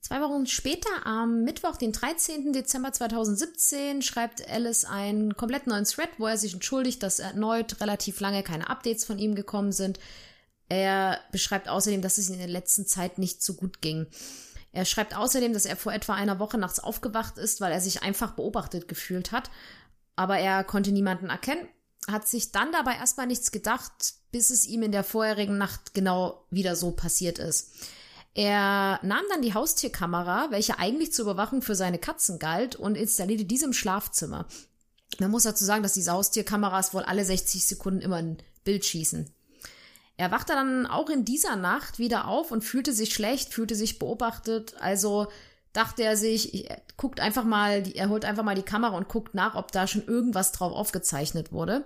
[0.02, 2.54] Zwei Wochen später, am Mittwoch, den 13.
[2.54, 8.20] Dezember 2017, schreibt Alice einen komplett neuen Thread, wo er sich entschuldigt, dass erneut relativ
[8.22, 10.00] lange keine Updates von ihm gekommen sind.
[10.70, 14.08] Er beschreibt außerdem, dass es in der letzten Zeit nicht so gut ging.
[14.72, 18.02] Er schreibt außerdem, dass er vor etwa einer Woche nachts aufgewacht ist, weil er sich
[18.02, 19.50] einfach beobachtet gefühlt hat.
[20.16, 21.68] Aber er konnte niemanden erkennen,
[22.08, 26.46] hat sich dann dabei erstmal nichts gedacht, bis es ihm in der vorherigen Nacht genau
[26.52, 27.74] wieder so passiert ist.
[28.34, 33.46] Er nahm dann die Haustierkamera, welche eigentlich zur Überwachung für seine Katzen galt, und installierte
[33.46, 34.46] diese im Schlafzimmer.
[35.20, 39.34] Man muss dazu sagen, dass diese Haustierkameras wohl alle 60 Sekunden immer ein Bild schießen.
[40.18, 44.00] Er wachte dann auch in dieser Nacht wieder auf und fühlte sich schlecht, fühlte sich
[44.00, 44.76] beobachtet.
[44.80, 45.28] Also
[45.74, 49.34] dachte er sich, er guckt einfach mal, er holt einfach mal die Kamera und guckt
[49.34, 51.86] nach, ob da schon irgendwas drauf aufgezeichnet wurde.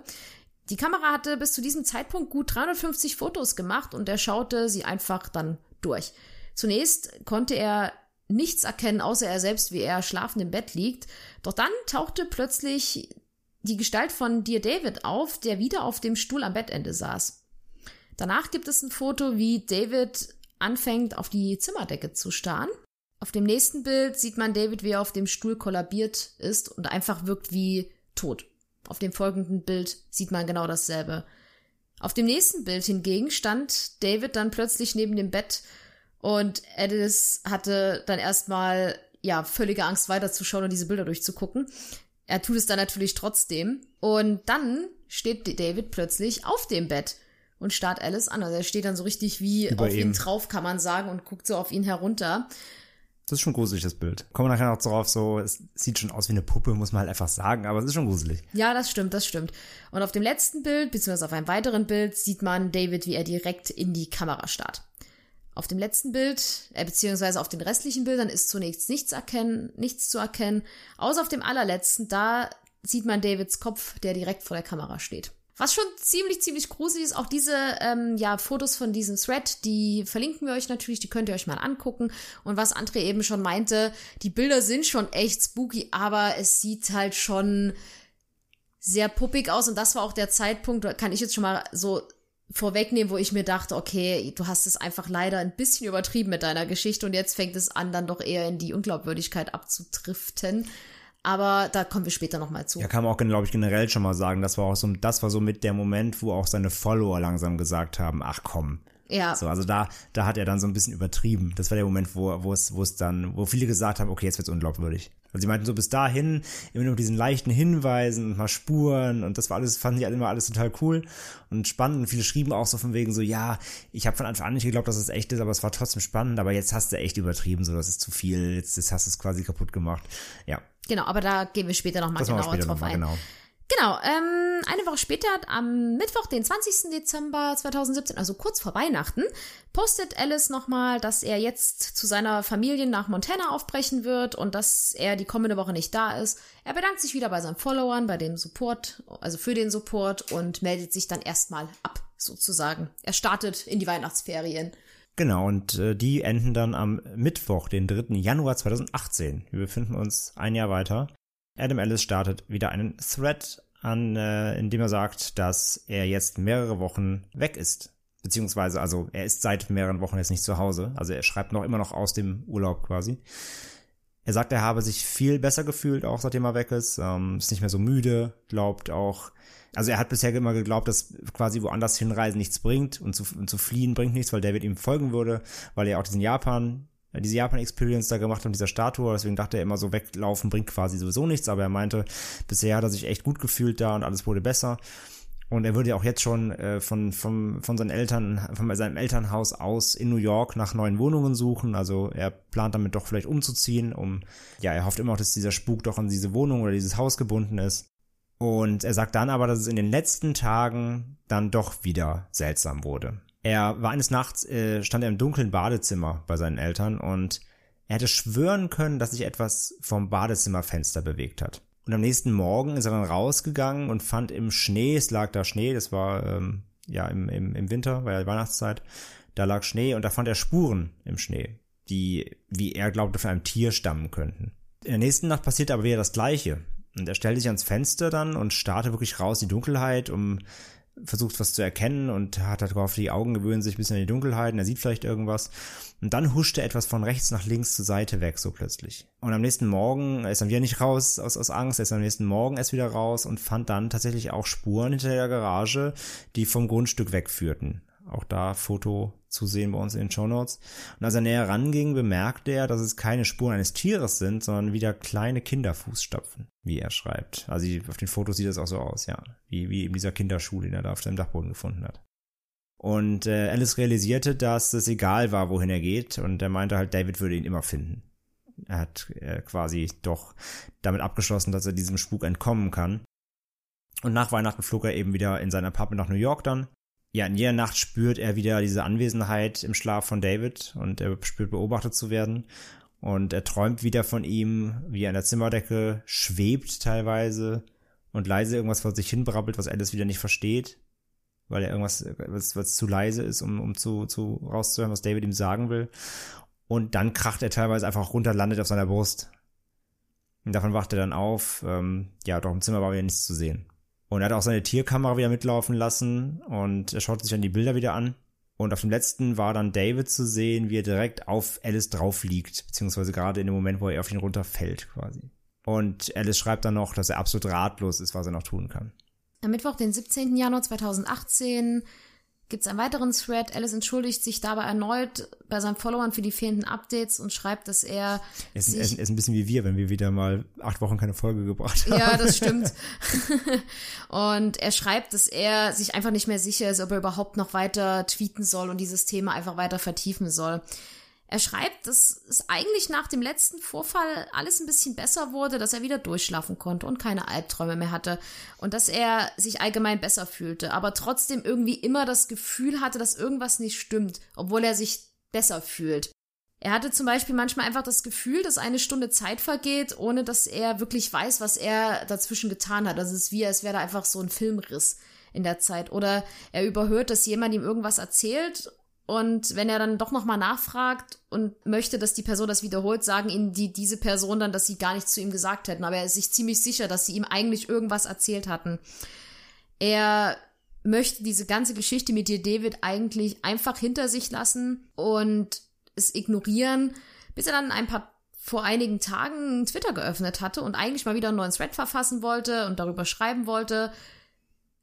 [0.70, 4.84] Die Kamera hatte bis zu diesem Zeitpunkt gut 350 Fotos gemacht und er schaute sie
[4.84, 6.12] einfach dann durch.
[6.54, 7.92] Zunächst konnte er
[8.28, 11.06] nichts erkennen, außer er selbst, wie er schlafend im Bett liegt.
[11.42, 13.08] Doch dann tauchte plötzlich
[13.62, 17.44] die Gestalt von Dear David auf, der wieder auf dem Stuhl am Bettende saß.
[18.16, 22.68] Danach gibt es ein Foto, wie David anfängt, auf die Zimmerdecke zu starren.
[23.20, 26.86] Auf dem nächsten Bild sieht man David, wie er auf dem Stuhl kollabiert ist und
[26.86, 28.46] einfach wirkt wie tot.
[28.86, 31.24] Auf dem folgenden Bild sieht man genau dasselbe.
[32.00, 35.62] Auf dem nächsten Bild hingegen stand David dann plötzlich neben dem Bett
[36.24, 41.66] und Edis hatte dann erstmal ja völlige Angst weiterzuschauen und diese Bilder durchzugucken.
[42.26, 47.16] Er tut es dann natürlich trotzdem und dann steht David plötzlich auf dem Bett
[47.58, 48.42] und starrt Alice an.
[48.42, 50.12] Also er steht dann so richtig wie Über auf ihn ihm.
[50.14, 52.48] drauf, kann man sagen, und guckt so auf ihn herunter.
[53.26, 54.24] Das ist schon gruselig, das Bild.
[54.32, 57.00] Kommen wir nachher noch drauf, so, es sieht schon aus wie eine Puppe, muss man
[57.00, 58.42] halt einfach sagen, aber es ist schon gruselig.
[58.54, 59.52] Ja, das stimmt, das stimmt.
[59.90, 63.24] Und auf dem letzten Bild, beziehungsweise auf einem weiteren Bild, sieht man David, wie er
[63.24, 64.84] direkt in die Kamera starrt.
[65.54, 66.42] Auf dem letzten Bild,
[66.74, 70.62] äh, beziehungsweise auf den restlichen Bildern ist zunächst nichts erkennen, nichts zu erkennen,
[70.98, 72.50] außer auf dem allerletzten, da
[72.82, 75.32] sieht man Davids Kopf, der direkt vor der Kamera steht.
[75.56, 80.04] Was schon ziemlich, ziemlich gruselig ist, auch diese ähm, ja, Fotos von diesem Thread, die
[80.04, 82.12] verlinken wir euch natürlich, die könnt ihr euch mal angucken.
[82.42, 86.90] Und was André eben schon meinte, die Bilder sind schon echt spooky, aber es sieht
[86.90, 87.72] halt schon
[88.80, 89.68] sehr puppig aus.
[89.68, 92.02] Und das war auch der Zeitpunkt, kann ich jetzt schon mal so
[92.50, 96.42] vorwegnehmen, wo ich mir dachte, okay, du hast es einfach leider ein bisschen übertrieben mit
[96.42, 100.66] deiner Geschichte und jetzt fängt es an, dann doch eher in die Unglaubwürdigkeit abzutriften.
[101.22, 102.80] Aber da kommen wir später nochmal zu.
[102.80, 105.22] Ja, kann man auch, glaube ich, generell schon mal sagen, das war auch so, das
[105.22, 108.80] war so mit der Moment, wo auch seine Follower langsam gesagt haben, ach komm.
[109.08, 109.34] Ja.
[109.36, 111.52] So, also da, da hat er dann so ein bisschen übertrieben.
[111.56, 114.26] Das war der Moment, wo, wo es, wo es dann, wo viele gesagt haben, okay,
[114.26, 115.10] jetzt wird's unglaubwürdig.
[115.32, 119.24] Also sie meinten so bis dahin immer nur mit diesen leichten Hinweisen und mal Spuren
[119.24, 121.02] und das war alles, fanden die alle immer alles total cool
[121.50, 123.58] und spannend und viele schrieben auch so von wegen so, ja,
[123.90, 126.00] ich habe von Anfang an nicht geglaubt, dass es echt ist, aber es war trotzdem
[126.00, 129.06] spannend, aber jetzt hast du echt übertrieben, so das ist zu viel, jetzt, jetzt hast
[129.06, 130.04] du es quasi kaputt gemacht.
[130.46, 133.00] Ja, Genau, aber da gehen wir später nochmal das genauer drauf nochmal, ein.
[133.00, 133.18] genau.
[133.68, 136.90] Genau, ähm, eine Woche später, am Mittwoch, den 20.
[136.90, 139.22] Dezember 2017, also kurz vor Weihnachten,
[139.72, 144.92] postet Alice nochmal, dass er jetzt zu seiner Familie nach Montana aufbrechen wird und dass
[144.92, 146.40] er die kommende Woche nicht da ist.
[146.64, 150.60] Er bedankt sich wieder bei seinen Followern, bei dem Support, also für den Support und
[150.60, 152.90] meldet sich dann erstmal ab, sozusagen.
[153.02, 154.72] Er startet in die Weihnachtsferien.
[155.16, 158.14] Genau, und äh, die enden dann am Mittwoch, den 3.
[158.16, 159.46] Januar 2018.
[159.50, 161.06] Wir befinden uns ein Jahr weiter.
[161.56, 166.38] Adam Ellis startet wieder einen Thread an, äh, in dem er sagt, dass er jetzt
[166.38, 167.92] mehrere Wochen weg ist.
[168.22, 170.92] Beziehungsweise, also er ist seit mehreren Wochen jetzt nicht zu Hause.
[170.96, 173.18] Also er schreibt noch immer noch aus dem Urlaub quasi.
[174.24, 176.98] Er sagt, er habe sich viel besser gefühlt, auch seitdem er weg ist.
[176.98, 179.30] Ähm, ist nicht mehr so müde, glaubt auch.
[179.74, 183.50] Also er hat bisher immer geglaubt, dass quasi woanders hinreisen nichts bringt und zu, und
[183.50, 185.42] zu fliehen bringt nichts, weil David ihm folgen würde,
[185.74, 186.88] weil er auch diesen Japan,
[187.20, 189.12] diese Japan-Experience da gemacht mit dieser Statue.
[189.12, 191.48] Deswegen dachte er immer so, weglaufen bringt quasi sowieso nichts.
[191.48, 192.04] Aber er meinte,
[192.48, 194.78] bisher hat er sich echt gut gefühlt da und alles wurde besser.
[195.50, 198.96] Und er würde ja auch jetzt schon äh, von, von, von seinen Eltern, von seinem
[198.96, 201.74] Elternhaus aus in New York nach neuen Wohnungen suchen.
[201.74, 204.22] Also er plant damit doch vielleicht umzuziehen, um,
[204.60, 207.16] ja, er hofft immer noch, dass dieser Spuk doch an diese Wohnung oder dieses Haus
[207.16, 207.90] gebunden ist.
[208.38, 212.82] Und er sagt dann aber, dass es in den letzten Tagen dann doch wieder seltsam
[212.82, 213.20] wurde.
[213.44, 217.40] Er war eines Nachts, äh, stand er im dunklen Badezimmer bei seinen Eltern und
[217.86, 221.60] er hätte schwören können, dass sich etwas vom Badezimmerfenster bewegt hat.
[221.86, 225.44] Und am nächsten Morgen ist er dann rausgegangen und fand im Schnee, es lag da
[225.44, 228.82] Schnee, das war ähm, ja im, im, im Winter, war ja Weihnachtszeit,
[229.34, 233.30] da lag Schnee und da fand er Spuren im Schnee, die, wie er glaubte, von
[233.30, 234.52] einem Tier stammen könnten.
[234.84, 236.64] In der nächsten Nacht passierte aber wieder das Gleiche.
[236.96, 240.38] Und er stellte sich ans Fenster dann und starrte wirklich raus in die Dunkelheit, um
[241.02, 244.02] versucht was zu erkennen und hat halt gehofft, die Augen gewöhnen sich ein bisschen an
[244.02, 245.50] die Dunkelheit er sieht vielleicht irgendwas.
[246.00, 249.06] Und dann huschte etwas von rechts nach links zur Seite weg, so plötzlich.
[249.20, 251.92] Und am nächsten Morgen, er ist dann wieder nicht raus aus, aus Angst, er ist
[251.92, 255.94] am nächsten Morgen erst wieder raus und fand dann tatsächlich auch Spuren hinter der Garage,
[256.36, 257.82] die vom Grundstück wegführten.
[258.06, 260.60] Auch da Foto zu sehen bei uns in den Show Notes.
[260.98, 264.72] Und als er näher ranging, bemerkte er, dass es keine Spuren eines Tieres sind, sondern
[264.72, 267.46] wieder kleine Kinderfußstapfen, wie er schreibt.
[267.48, 269.22] Also auf den Fotos sieht es auch so aus, ja.
[269.48, 272.02] Wie, wie eben dieser Kinderschuh, den er da auf seinem Dachboden gefunden hat.
[272.76, 276.18] Und äh, Alice realisierte, dass es egal war, wohin er geht.
[276.18, 278.02] Und er meinte halt, David würde ihn immer finden.
[278.66, 280.34] Er hat äh, quasi doch
[280.82, 283.00] damit abgeschlossen, dass er diesem Spuk entkommen kann.
[284.02, 286.68] Und nach Weihnachten flog er eben wieder in sein Apartment nach New York dann.
[287.14, 291.16] Ja, in jeder Nacht spürt er wieder diese Anwesenheit im Schlaf von David und er
[291.22, 292.44] spürt beobachtet zu werden.
[293.00, 297.62] Und er träumt wieder von ihm, wie er an der Zimmerdecke schwebt teilweise
[298.10, 300.80] und leise irgendwas vor sich hin brabbelt, was Alice wieder nicht versteht,
[301.46, 305.22] weil er irgendwas, was, was zu leise ist, um, um zu, zu rauszuhören, was David
[305.22, 305.90] ihm sagen will.
[306.66, 309.30] Und dann kracht er teilweise einfach runter, landet auf seiner Brust.
[310.44, 311.64] Und davon wacht er dann auf.
[311.64, 313.68] Ähm, ja, doch im Zimmer war wieder nichts zu sehen.
[314.08, 317.48] Und er hat auch seine Tierkamera wieder mitlaufen lassen und er schaut sich dann die
[317.48, 318.14] Bilder wieder an.
[318.56, 322.22] Und auf dem letzten war dann David zu sehen, wie er direkt auf Alice drauf
[322.22, 325.30] liegt, beziehungsweise gerade in dem Moment, wo er auf ihn runterfällt quasi.
[325.66, 328.92] Und Alice schreibt dann noch, dass er absolut ratlos ist, was er noch tun kann.
[329.42, 330.36] Am Mittwoch, den 17.
[330.36, 331.82] Januar 2018,
[332.48, 333.54] gibt es einen weiteren Thread.
[333.56, 337.84] Alice entschuldigt sich dabei erneut bei seinen Followern für die fehlenden Updates und schreibt, dass
[337.84, 338.20] er.
[338.52, 341.14] Er ist, er ist ein bisschen wie wir, wenn wir wieder mal acht Wochen keine
[341.14, 341.98] Folge gebracht haben.
[341.98, 342.72] Ja, das stimmt.
[344.08, 347.54] und er schreibt, dass er sich einfach nicht mehr sicher ist, ob er überhaupt noch
[347.54, 350.60] weiter tweeten soll und dieses Thema einfach weiter vertiefen soll.
[351.34, 355.72] Er schreibt, dass es eigentlich nach dem letzten Vorfall alles ein bisschen besser wurde, dass
[355.72, 358.20] er wieder durchschlafen konnte und keine Albträume mehr hatte
[358.58, 363.16] und dass er sich allgemein besser fühlte, aber trotzdem irgendwie immer das Gefühl hatte, dass
[363.16, 366.12] irgendwas nicht stimmt, obwohl er sich besser fühlt.
[366.60, 370.46] Er hatte zum Beispiel manchmal einfach das Gefühl, dass eine Stunde Zeit vergeht, ohne dass
[370.46, 372.96] er wirklich weiß, was er dazwischen getan hat.
[372.96, 374.98] Also es ist wie, als wäre da einfach so ein Filmriss
[375.32, 375.90] in der Zeit.
[375.90, 378.70] Oder er überhört, dass jemand ihm irgendwas erzählt
[379.06, 383.28] und wenn er dann doch nochmal nachfragt und möchte, dass die Person das wiederholt, sagen
[383.28, 385.84] ihm die, diese Person dann, dass sie gar nichts zu ihm gesagt hätten.
[385.84, 388.78] Aber er ist sich ziemlich sicher, dass sie ihm eigentlich irgendwas erzählt hatten.
[389.78, 390.38] Er
[390.84, 395.60] möchte diese ganze Geschichte mit dir, David, eigentlich einfach hinter sich lassen und
[395.96, 396.94] es ignorieren,
[397.34, 401.28] bis er dann ein paar vor einigen Tagen Twitter geöffnet hatte und eigentlich mal wieder
[401.28, 403.92] einen neuen Thread verfassen wollte und darüber schreiben wollte,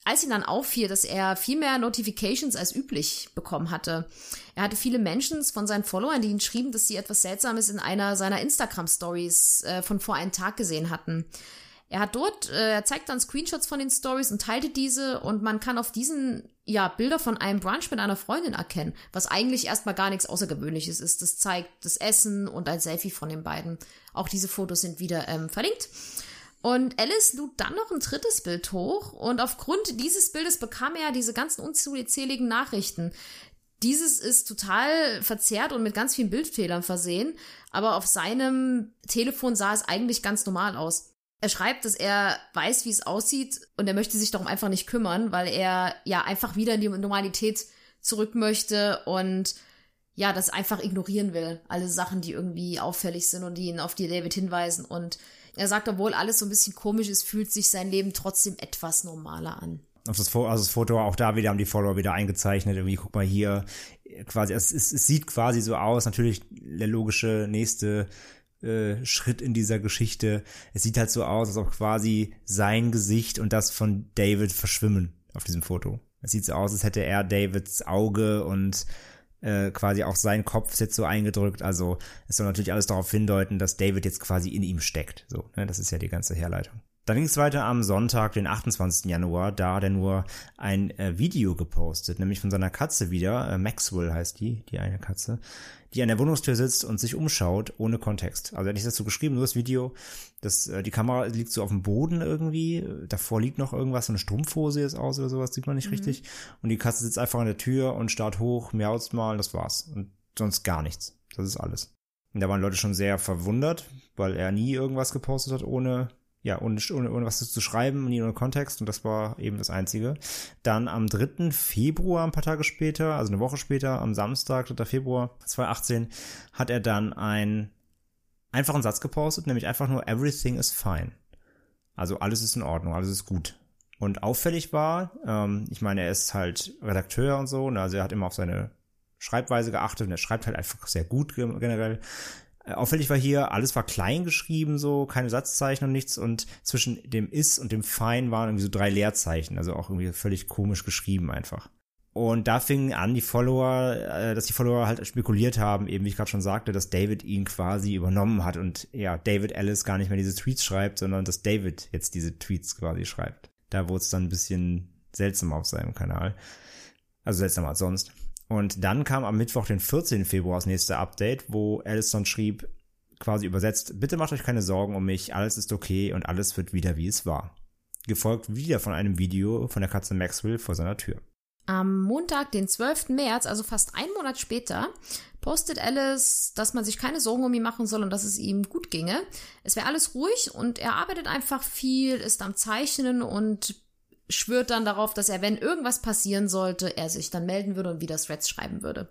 [0.04, 4.10] als ihm dann auffiel, dass er viel mehr Notifications als üblich bekommen hatte.
[4.56, 7.80] Er hatte viele Mentions von seinen Followern, die ihn schrieben, dass sie etwas Seltsames in
[7.80, 11.26] einer seiner Instagram-Stories äh, von vor einem Tag gesehen hatten.
[11.90, 15.44] Er hat dort, äh, er zeigt dann Screenshots von den Stories und teilte diese und
[15.44, 19.68] man kann auf diesen ja Bilder von einem Brunch mit einer Freundin erkennen, was eigentlich
[19.68, 21.22] erstmal gar nichts Außergewöhnliches ist.
[21.22, 23.78] Das zeigt das Essen und ein Selfie von den beiden.
[24.14, 25.90] Auch diese Fotos sind wieder ähm, verlinkt.
[26.62, 31.12] Und Alice lud dann noch ein drittes Bild hoch und aufgrund dieses Bildes bekam er
[31.12, 33.12] diese ganzen unzähligen Nachrichten.
[33.82, 37.34] Dieses ist total verzerrt und mit ganz vielen Bildfehlern versehen,
[37.72, 41.16] aber auf seinem Telefon sah es eigentlich ganz normal aus.
[41.40, 44.86] Er schreibt, dass er weiß, wie es aussieht und er möchte sich darum einfach nicht
[44.86, 47.66] kümmern, weil er ja einfach wieder in die Normalität
[48.02, 49.56] zurück möchte und
[50.14, 51.60] ja, das einfach ignorieren will.
[51.68, 55.18] Alle Sachen, die irgendwie auffällig sind und die ihn auf die David hinweisen und
[55.56, 59.04] er sagt, obwohl alles so ein bisschen komisch ist, fühlt sich sein Leben trotzdem etwas
[59.04, 59.82] normaler an.
[60.08, 62.76] Auf das, also das Foto auch da wieder haben die Follower wieder eingezeichnet.
[62.76, 63.66] Irgendwie, guck mal hier,
[64.26, 66.06] quasi, es, es, es sieht quasi so aus.
[66.06, 68.08] Natürlich der logische nächste
[68.64, 70.44] äh, Schritt in dieser Geschichte.
[70.74, 75.14] Es sieht halt so aus, als ob quasi sein Gesicht und das von David verschwimmen
[75.34, 76.00] auf diesem Foto.
[76.22, 78.86] Es sieht so aus, als hätte er Davids Auge und
[79.42, 81.62] äh, quasi auch sein Kopf ist jetzt so eingedrückt.
[81.62, 85.26] Also es soll natürlich alles darauf hindeuten, dass David jetzt quasi in ihm steckt.
[85.28, 85.66] So, ne?
[85.66, 86.80] das ist ja die ganze Herleitung.
[87.06, 89.10] Dann ging es weiter am Sonntag, den 28.
[89.10, 90.24] Januar, da hat er nur
[90.58, 95.00] ein äh, Video gepostet, nämlich von seiner Katze wieder, äh, Maxwell heißt die, die eine
[95.00, 95.40] Katze,
[95.96, 98.54] die an der Wohnungstür sitzt und sich umschaut, ohne Kontext.
[98.54, 99.94] Also er hat nicht dazu geschrieben, nur das Video,
[100.42, 104.12] das, äh, die Kamera liegt so auf dem Boden irgendwie, davor liegt noch irgendwas, so
[104.12, 105.94] eine Strumpfhose ist aus oder sowas, sieht man nicht mhm.
[105.94, 106.24] richtig.
[106.62, 109.92] Und die Katze sitzt einfach an der Tür und starrt hoch, miaut mal, das war's.
[109.96, 111.18] Und sonst gar nichts.
[111.36, 111.96] Das ist alles.
[112.34, 116.10] Und da waren Leute schon sehr verwundert, weil er nie irgendwas gepostet hat ohne
[116.44, 119.70] ja, ohne, ohne, ohne was zu schreiben, nie ohne Kontext und das war eben das
[119.70, 120.16] Einzige.
[120.64, 121.52] Dann am 3.
[121.52, 124.86] Februar, ein paar Tage später, also eine Woche später, am Samstag, 3.
[124.86, 126.10] Februar 2018,
[126.54, 127.70] hat er dann einen
[128.52, 131.12] einfachen Satz gepostet, nämlich einfach nur Everything is fine.
[131.96, 133.60] Also alles ist in Ordnung, alles ist gut.
[134.00, 138.04] Und auffällig war, ähm, ich meine, er ist halt Redakteur und so, und also er
[138.04, 138.72] hat immer auf seine
[139.20, 142.00] Schreibweise geachtet und er schreibt halt einfach sehr gut generell.
[142.64, 147.02] Äh, auffällig war hier, alles war klein geschrieben, so, keine Satzzeichen und nichts und zwischen
[147.10, 150.84] dem is und dem fine waren irgendwie so drei Leerzeichen, also auch irgendwie völlig komisch
[150.84, 151.70] geschrieben einfach.
[152.14, 156.10] Und da fingen an die Follower, äh, dass die Follower halt spekuliert haben, eben wie
[156.10, 159.98] ich gerade schon sagte, dass David ihn quasi übernommen hat und ja, David Ellis gar
[159.98, 163.50] nicht mehr diese Tweets schreibt, sondern dass David jetzt diese Tweets quasi schreibt.
[163.70, 166.36] Da wurde es dann ein bisschen seltsam auf seinem Kanal.
[167.24, 168.12] Also seltsamer als sonst.
[168.52, 170.26] Und dann kam am Mittwoch, den 14.
[170.26, 172.68] Februar, das nächste Update, wo Allison schrieb,
[173.18, 176.74] quasi übersetzt, bitte macht euch keine Sorgen um mich, alles ist okay und alles wird
[176.74, 177.56] wieder wie es war.
[178.08, 181.22] Gefolgt wieder von einem Video von der Katze Maxwell vor seiner Tür.
[181.66, 183.08] Am Montag, den 12.
[183.10, 184.90] März, also fast einen Monat später,
[185.40, 188.64] postet Alice, dass man sich keine Sorgen um ihn machen soll und dass es ihm
[188.64, 189.22] gut ginge.
[189.64, 193.81] Es wäre alles ruhig und er arbeitet einfach viel, ist am Zeichnen und
[194.32, 198.02] schwört dann darauf, dass er, wenn irgendwas passieren sollte, er sich dann melden würde und
[198.02, 199.10] wieder Threads schreiben würde.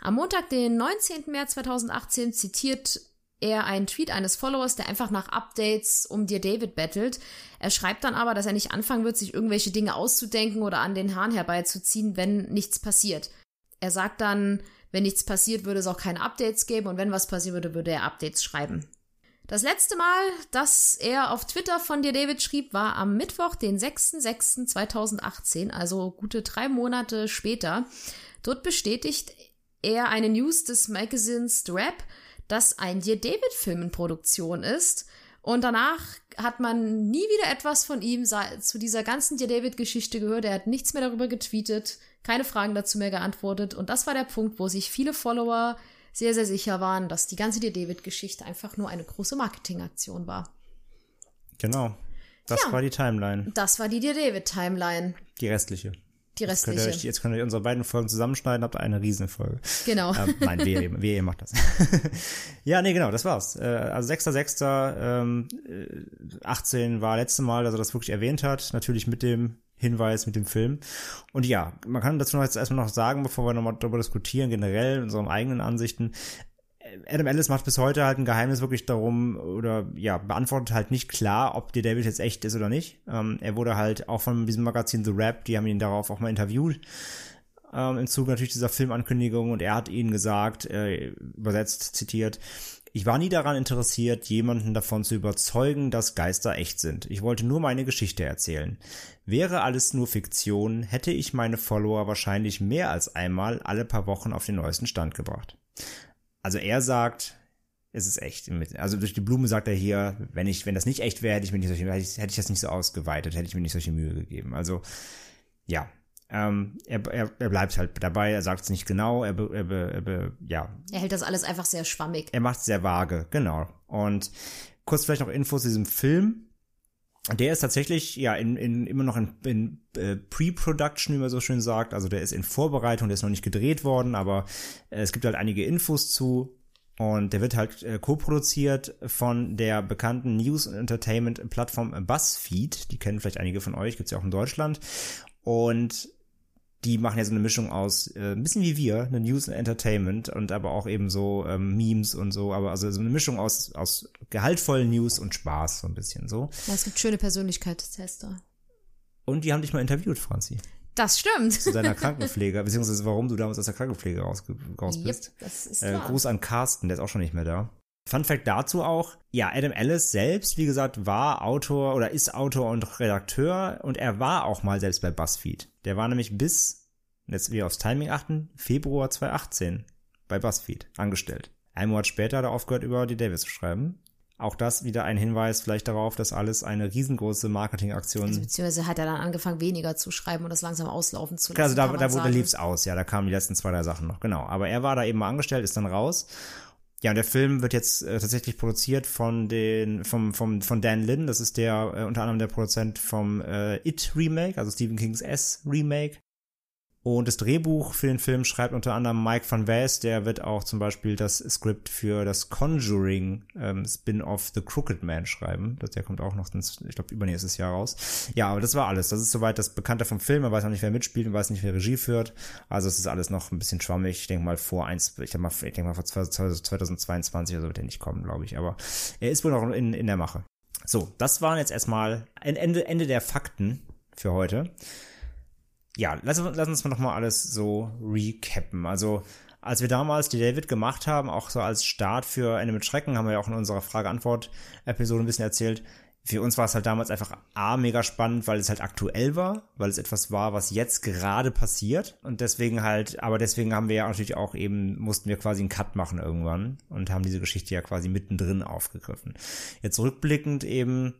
[0.00, 1.24] Am Montag, den 19.
[1.26, 3.00] März 2018, zitiert
[3.40, 7.20] er einen Tweet eines Followers, der einfach nach Updates um dir David bettelt.
[7.60, 10.94] Er schreibt dann aber, dass er nicht anfangen wird, sich irgendwelche Dinge auszudenken oder an
[10.94, 13.30] den Haaren herbeizuziehen, wenn nichts passiert.
[13.80, 17.28] Er sagt dann, wenn nichts passiert, würde es auch keine Updates geben und wenn was
[17.28, 18.88] passieren würde, würde er Updates schreiben.
[19.48, 20.20] Das letzte Mal,
[20.50, 26.42] dass er auf Twitter von dir David schrieb, war am Mittwoch, den 6.6.2018, also gute
[26.42, 27.86] drei Monate später.
[28.42, 29.32] Dort bestätigt
[29.80, 31.94] er eine News des Magazins The Rap,
[32.46, 35.06] dass ein Dear David Film in Produktion ist.
[35.40, 36.02] Und danach
[36.36, 40.44] hat man nie wieder etwas von ihm zu dieser ganzen Dear David Geschichte gehört.
[40.44, 43.72] Er hat nichts mehr darüber getweetet, keine Fragen dazu mehr geantwortet.
[43.72, 45.78] Und das war der Punkt, wo sich viele Follower
[46.18, 50.26] sehr, sehr sicher waren, dass die ganze Dear David Geschichte einfach nur eine große Marketingaktion
[50.26, 50.52] war.
[51.58, 51.94] Genau.
[52.46, 52.72] Das Ja.
[52.72, 53.50] war die Timeline.
[53.54, 55.14] Das war die Dear David Timeline.
[55.40, 55.92] Die restliche.
[56.38, 56.98] Die Jetzt könnt, ihr, restliche.
[56.98, 59.60] euch- jetzt könnt ihr unsere beiden Folgen zusammenschneiden, habt ihr eine Riesenfolge.
[59.86, 60.14] Genau.
[60.14, 61.52] Ähm, nein, wehe, wehe, ihr macht das.
[62.64, 63.56] ja, nee, genau, das war's.
[63.56, 64.62] Äh, also 6.6.
[65.00, 68.70] Ähm, äh, 18 war letzte Mal, dass er das wirklich erwähnt hat.
[68.72, 70.78] Natürlich mit dem Hinweis, mit dem Film.
[71.32, 74.50] Und ja, man kann dazu noch jetzt erstmal noch sagen, bevor wir nochmal darüber diskutieren,
[74.50, 76.12] generell in unseren eigenen Ansichten.
[77.06, 81.08] Adam Ellis macht bis heute halt ein Geheimnis wirklich darum oder ja, beantwortet halt nicht
[81.08, 83.00] klar, ob die David jetzt echt ist oder nicht.
[83.06, 86.20] Ähm, er wurde halt auch von diesem Magazin The Rap, die haben ihn darauf auch
[86.20, 86.80] mal interviewt
[87.72, 92.38] ähm, im Zuge natürlich dieser Filmankündigung und er hat ihnen gesagt, äh, übersetzt, zitiert,
[92.98, 97.08] ich war nie daran interessiert, jemanden davon zu überzeugen, dass Geister echt sind.
[97.08, 98.76] Ich wollte nur meine Geschichte erzählen.
[99.24, 104.32] Wäre alles nur Fiktion, hätte ich meine Follower wahrscheinlich mehr als einmal alle paar Wochen
[104.32, 105.56] auf den neuesten Stand gebracht.
[106.42, 107.36] Also er sagt,
[107.92, 108.50] es ist echt.
[108.74, 111.46] Also durch die Blume sagt er hier, wenn ich, wenn das nicht echt wäre, hätte
[111.46, 113.60] ich mir nicht solche, hätte ich, hätte ich das nicht so ausgeweitet, hätte ich mir
[113.60, 114.54] nicht solche Mühe gegeben.
[114.54, 114.82] Also,
[115.66, 115.88] ja.
[116.30, 119.64] Ähm, er, er, er bleibt halt dabei, er sagt es nicht genau, er, be, er,
[119.64, 122.28] be, er be, ja, Er hält das alles einfach sehr schwammig.
[122.32, 123.66] er macht es sehr vage, genau.
[123.86, 124.30] Und
[124.84, 126.44] kurz vielleicht noch Infos zu diesem Film.
[127.38, 131.40] Der ist tatsächlich ja in, in, immer noch in, in äh, Pre-Production, wie man so
[131.40, 131.92] schön sagt.
[131.92, 134.46] Also der ist in Vorbereitung, der ist noch nicht gedreht worden, aber
[134.88, 136.54] äh, es gibt halt einige Infos zu.
[136.98, 142.90] Und der wird halt äh, co-produziert von der bekannten News- und Entertainment-Plattform BuzzFeed.
[142.90, 144.80] Die kennen vielleicht einige von euch, gibt's ja auch in Deutschland.
[145.42, 146.08] Und
[146.84, 149.54] die machen ja so eine Mischung aus, äh, ein bisschen wie wir, eine News und
[149.54, 153.38] Entertainment und aber auch eben so ähm, Memes und so, aber also so eine Mischung
[153.38, 156.50] aus, aus gehaltvollen News und Spaß, so ein bisschen so.
[156.68, 158.40] Ja, es gibt schöne Persönlichkeitstester.
[159.24, 160.56] Und die haben dich mal interviewt, Franzi,
[160.94, 161.52] Das stimmt.
[161.52, 164.44] zu deiner Krankenpflege, beziehungsweise warum du damals aus der Krankenpflege raus,
[164.80, 165.32] raus bist.
[165.32, 165.98] Yep, das ist Äh.
[166.06, 167.70] Gruß an Carsten, der ist auch schon nicht mehr da.
[168.08, 172.70] Fun Fact dazu auch, ja, Adam Ellis selbst, wie gesagt, war Autor oder ist Autor
[172.70, 175.68] und Redakteur und er war auch mal selbst bei BuzzFeed.
[175.88, 176.86] Der war nämlich bis,
[177.28, 179.86] jetzt wieder aufs Timing achten, Februar 2018
[180.28, 181.50] bei BuzzFeed angestellt.
[181.72, 183.98] Ein Monat später hat er aufgehört, über die Davis zu schreiben.
[184.36, 188.98] Auch das wieder ein Hinweis vielleicht darauf, dass alles eine riesengroße Marketingaktion Also, beziehungsweise hat
[188.98, 191.62] er dann angefangen, weniger zu schreiben und das langsam auslaufen zu lassen.
[191.62, 192.32] also da, da, sagen.
[192.34, 194.42] lief's aus, ja, da kamen die letzten zwei, drei Sachen noch, genau.
[194.42, 196.26] Aber er war da eben mal angestellt, ist dann raus.
[197.02, 201.04] Ja, und der Film wird jetzt äh, tatsächlich produziert von den, vom, vom, von Dan
[201.04, 204.96] Lin, das ist der, äh, unter anderem der Produzent vom äh, It Remake, also Stephen
[204.96, 206.16] Kings S Remake.
[207.16, 210.62] Und das Drehbuch für den Film schreibt unter anderem Mike Van West, der wird auch
[210.62, 215.78] zum Beispiel das Skript für das Conjuring ähm, Spin-off The Crooked Man schreiben.
[215.80, 218.30] Das, der kommt auch noch, ins, ich glaube, übernächstes Jahr raus.
[218.34, 219.08] Ja, aber das war alles.
[219.08, 220.42] Das ist soweit das Bekannte vom Film.
[220.42, 222.34] Man weiß noch nicht, wer mitspielt und weiß nicht, wer Regie führt.
[222.68, 224.20] Also es ist alles noch ein bisschen schwammig.
[224.20, 227.78] Ich denke mal vor eins, ich denke mal, ich mal vor 2022 oder so wird
[227.78, 228.58] er nicht kommen, glaube ich.
[228.58, 228.76] Aber
[229.18, 230.44] er ist wohl noch in, in der Mache.
[230.84, 233.80] So, das waren jetzt erstmal Ende, Ende der Fakten
[234.14, 234.70] für heute
[235.98, 238.86] ja, lass, lass uns mal noch mal alles so recappen.
[238.86, 239.24] Also,
[239.60, 243.18] als wir damals die David gemacht haben, auch so als Start für Ende mit Schrecken,
[243.18, 245.82] haben wir ja auch in unserer Frage-Antwort-Episode ein bisschen erzählt.
[246.22, 249.70] Für uns war es halt damals einfach A, mega spannend, weil es halt aktuell war,
[249.74, 252.16] weil es etwas war, was jetzt gerade passiert.
[252.22, 255.68] Und deswegen halt, aber deswegen haben wir ja natürlich auch eben, mussten wir quasi einen
[255.68, 259.34] Cut machen irgendwann und haben diese Geschichte ja quasi mittendrin aufgegriffen.
[259.82, 261.14] Jetzt rückblickend eben,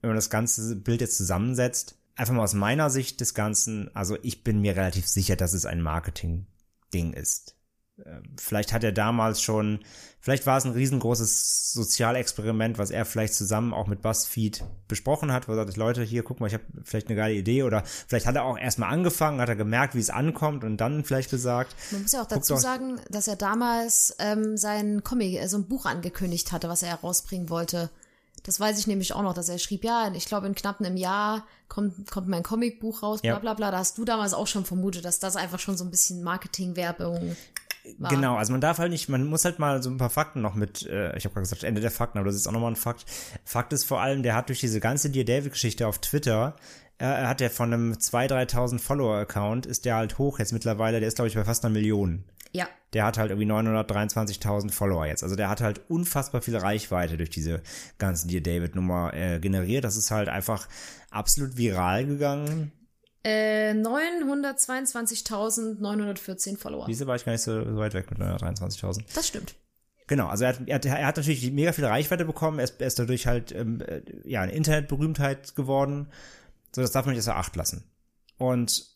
[0.00, 4.16] wenn man das ganze Bild jetzt zusammensetzt, einfach mal aus meiner Sicht des Ganzen, also
[4.22, 7.56] ich bin mir relativ sicher, dass es ein Marketing-Ding ist.
[8.04, 9.80] äh, vielleicht hat er damals schon,
[10.20, 15.48] vielleicht war es ein riesengroßes Sozialexperiment, was er vielleicht zusammen auch mit BuzzFeed besprochen hat,
[15.48, 18.26] wo er sagt, Leute, hier, guck mal, ich habe vielleicht eine geile Idee oder vielleicht
[18.26, 21.74] hat er auch erstmal angefangen, hat er gemerkt, wie es ankommt und dann vielleicht gesagt.
[21.90, 25.68] Man muss ja auch dazu sagen, dass er damals ähm, sein Comic, äh, so ein
[25.68, 27.90] Buch angekündigt hatte, was er herausbringen wollte.
[28.42, 30.96] Das weiß ich nämlich auch noch, dass er schrieb, ja, ich glaube in knapp einem
[30.96, 33.70] Jahr kommt, kommt mein Comicbuch raus, bla bla bla.
[33.70, 37.36] Da hast du damals auch schon vermutet, dass das einfach schon so ein bisschen Marketing-Werbung
[37.98, 38.10] war.
[38.10, 40.54] Genau, also man darf halt nicht, man muss halt mal so ein paar Fakten noch
[40.54, 42.76] mit, äh, ich habe gerade gesagt, Ende der Fakten, aber das ist auch nochmal ein
[42.76, 43.04] Fakt.
[43.44, 46.56] Fakt ist vor allem, der hat durch diese ganze Dear David-Geschichte auf Twitter,
[46.98, 51.00] äh, er hat ja von einem 2.000, 3.000 Follower-Account, ist der halt hoch jetzt mittlerweile,
[51.00, 52.24] der ist glaube ich bei fast einer Million.
[52.52, 52.68] Ja.
[52.92, 55.22] Der hat halt irgendwie 923.000 Follower jetzt.
[55.22, 57.62] Also der hat halt unfassbar viel Reichweite durch diese
[57.98, 59.84] ganze Dear David-Nummer äh, generiert.
[59.84, 60.68] Das ist halt einfach
[61.10, 62.72] absolut viral gegangen.
[63.24, 66.86] Äh, 922.914 Follower.
[66.88, 69.04] Wieso war ich gar nicht so, so weit weg mit 923.000?
[69.14, 69.54] Das stimmt.
[70.08, 72.78] Genau, also er hat, er hat, er hat natürlich mega viel Reichweite bekommen, er ist,
[72.80, 76.08] er ist dadurch halt ähm, äh, ja eine Internetberühmtheit geworden.
[76.74, 77.84] So, das darf man nicht außer Acht lassen.
[78.36, 78.91] Und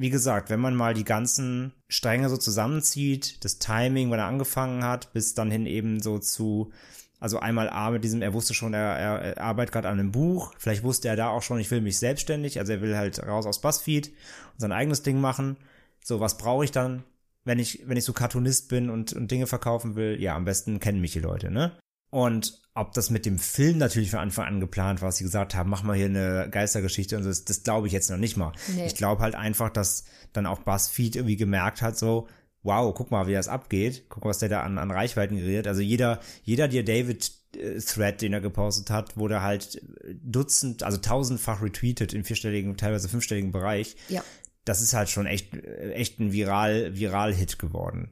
[0.00, 4.84] wie gesagt, wenn man mal die ganzen Stränge so zusammenzieht, das Timing, wann er angefangen
[4.84, 6.72] hat, bis dann hin eben so zu,
[7.18, 10.52] also einmal A mit diesem, er wusste schon, er, er, arbeitet gerade an einem Buch,
[10.58, 13.46] vielleicht wusste er da auch schon, ich will mich selbstständig, also er will halt raus
[13.46, 15.56] aus BuzzFeed und sein eigenes Ding machen.
[16.02, 17.04] So, was brauche ich dann?
[17.44, 20.80] wenn ich, wenn ich so Cartoonist bin und, und Dinge verkaufen will, ja, am besten
[20.80, 21.72] kennen mich die Leute, ne?
[22.10, 25.54] Und ob das mit dem Film natürlich von Anfang an geplant war, was sie gesagt
[25.54, 28.36] haben, mach mal hier eine Geistergeschichte und so, das, das glaube ich jetzt noch nicht
[28.36, 28.52] mal.
[28.74, 28.86] Nee.
[28.86, 32.28] Ich glaube halt einfach, dass dann auch BuzzFeed irgendwie gemerkt hat, so,
[32.62, 35.66] wow, guck mal, wie das abgeht, guck mal, was der da an, an Reichweiten gerät.
[35.66, 39.80] Also jeder, jeder dir David äh, Thread, den er gepostet hat, wurde halt
[40.22, 44.22] dutzend, also tausendfach retweetet im vierstelligen, teilweise fünfstelligen Bereich Ja.
[44.64, 48.10] das ist halt schon echt, echt ein Viral, Viral-Hit geworden.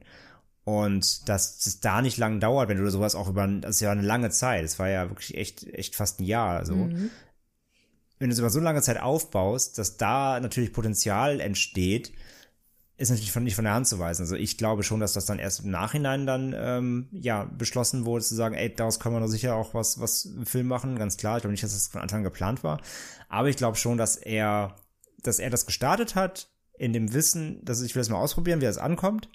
[0.69, 3.91] Und dass es da nicht lang dauert, wenn du sowas auch über, das ist ja
[3.91, 6.75] eine lange Zeit, das war ja wirklich echt, echt fast ein Jahr, so.
[8.19, 12.11] Wenn du es über so lange Zeit aufbaust, dass da natürlich Potenzial entsteht,
[12.97, 14.21] ist natürlich von, nicht von der Hand zu weisen.
[14.21, 18.23] Also ich glaube schon, dass das dann erst im Nachhinein dann ähm, ja beschlossen wurde,
[18.23, 21.17] zu sagen, ey, daraus kann man doch sicher auch was, was im Film machen, ganz
[21.17, 21.37] klar.
[21.37, 22.79] Ich glaube nicht, dass das von Anfang an geplant war.
[23.27, 24.75] Aber ich glaube schon, dass er,
[25.23, 28.65] dass er das gestartet hat, in dem Wissen, dass ich will das mal ausprobieren, wie
[28.65, 29.29] das ankommt.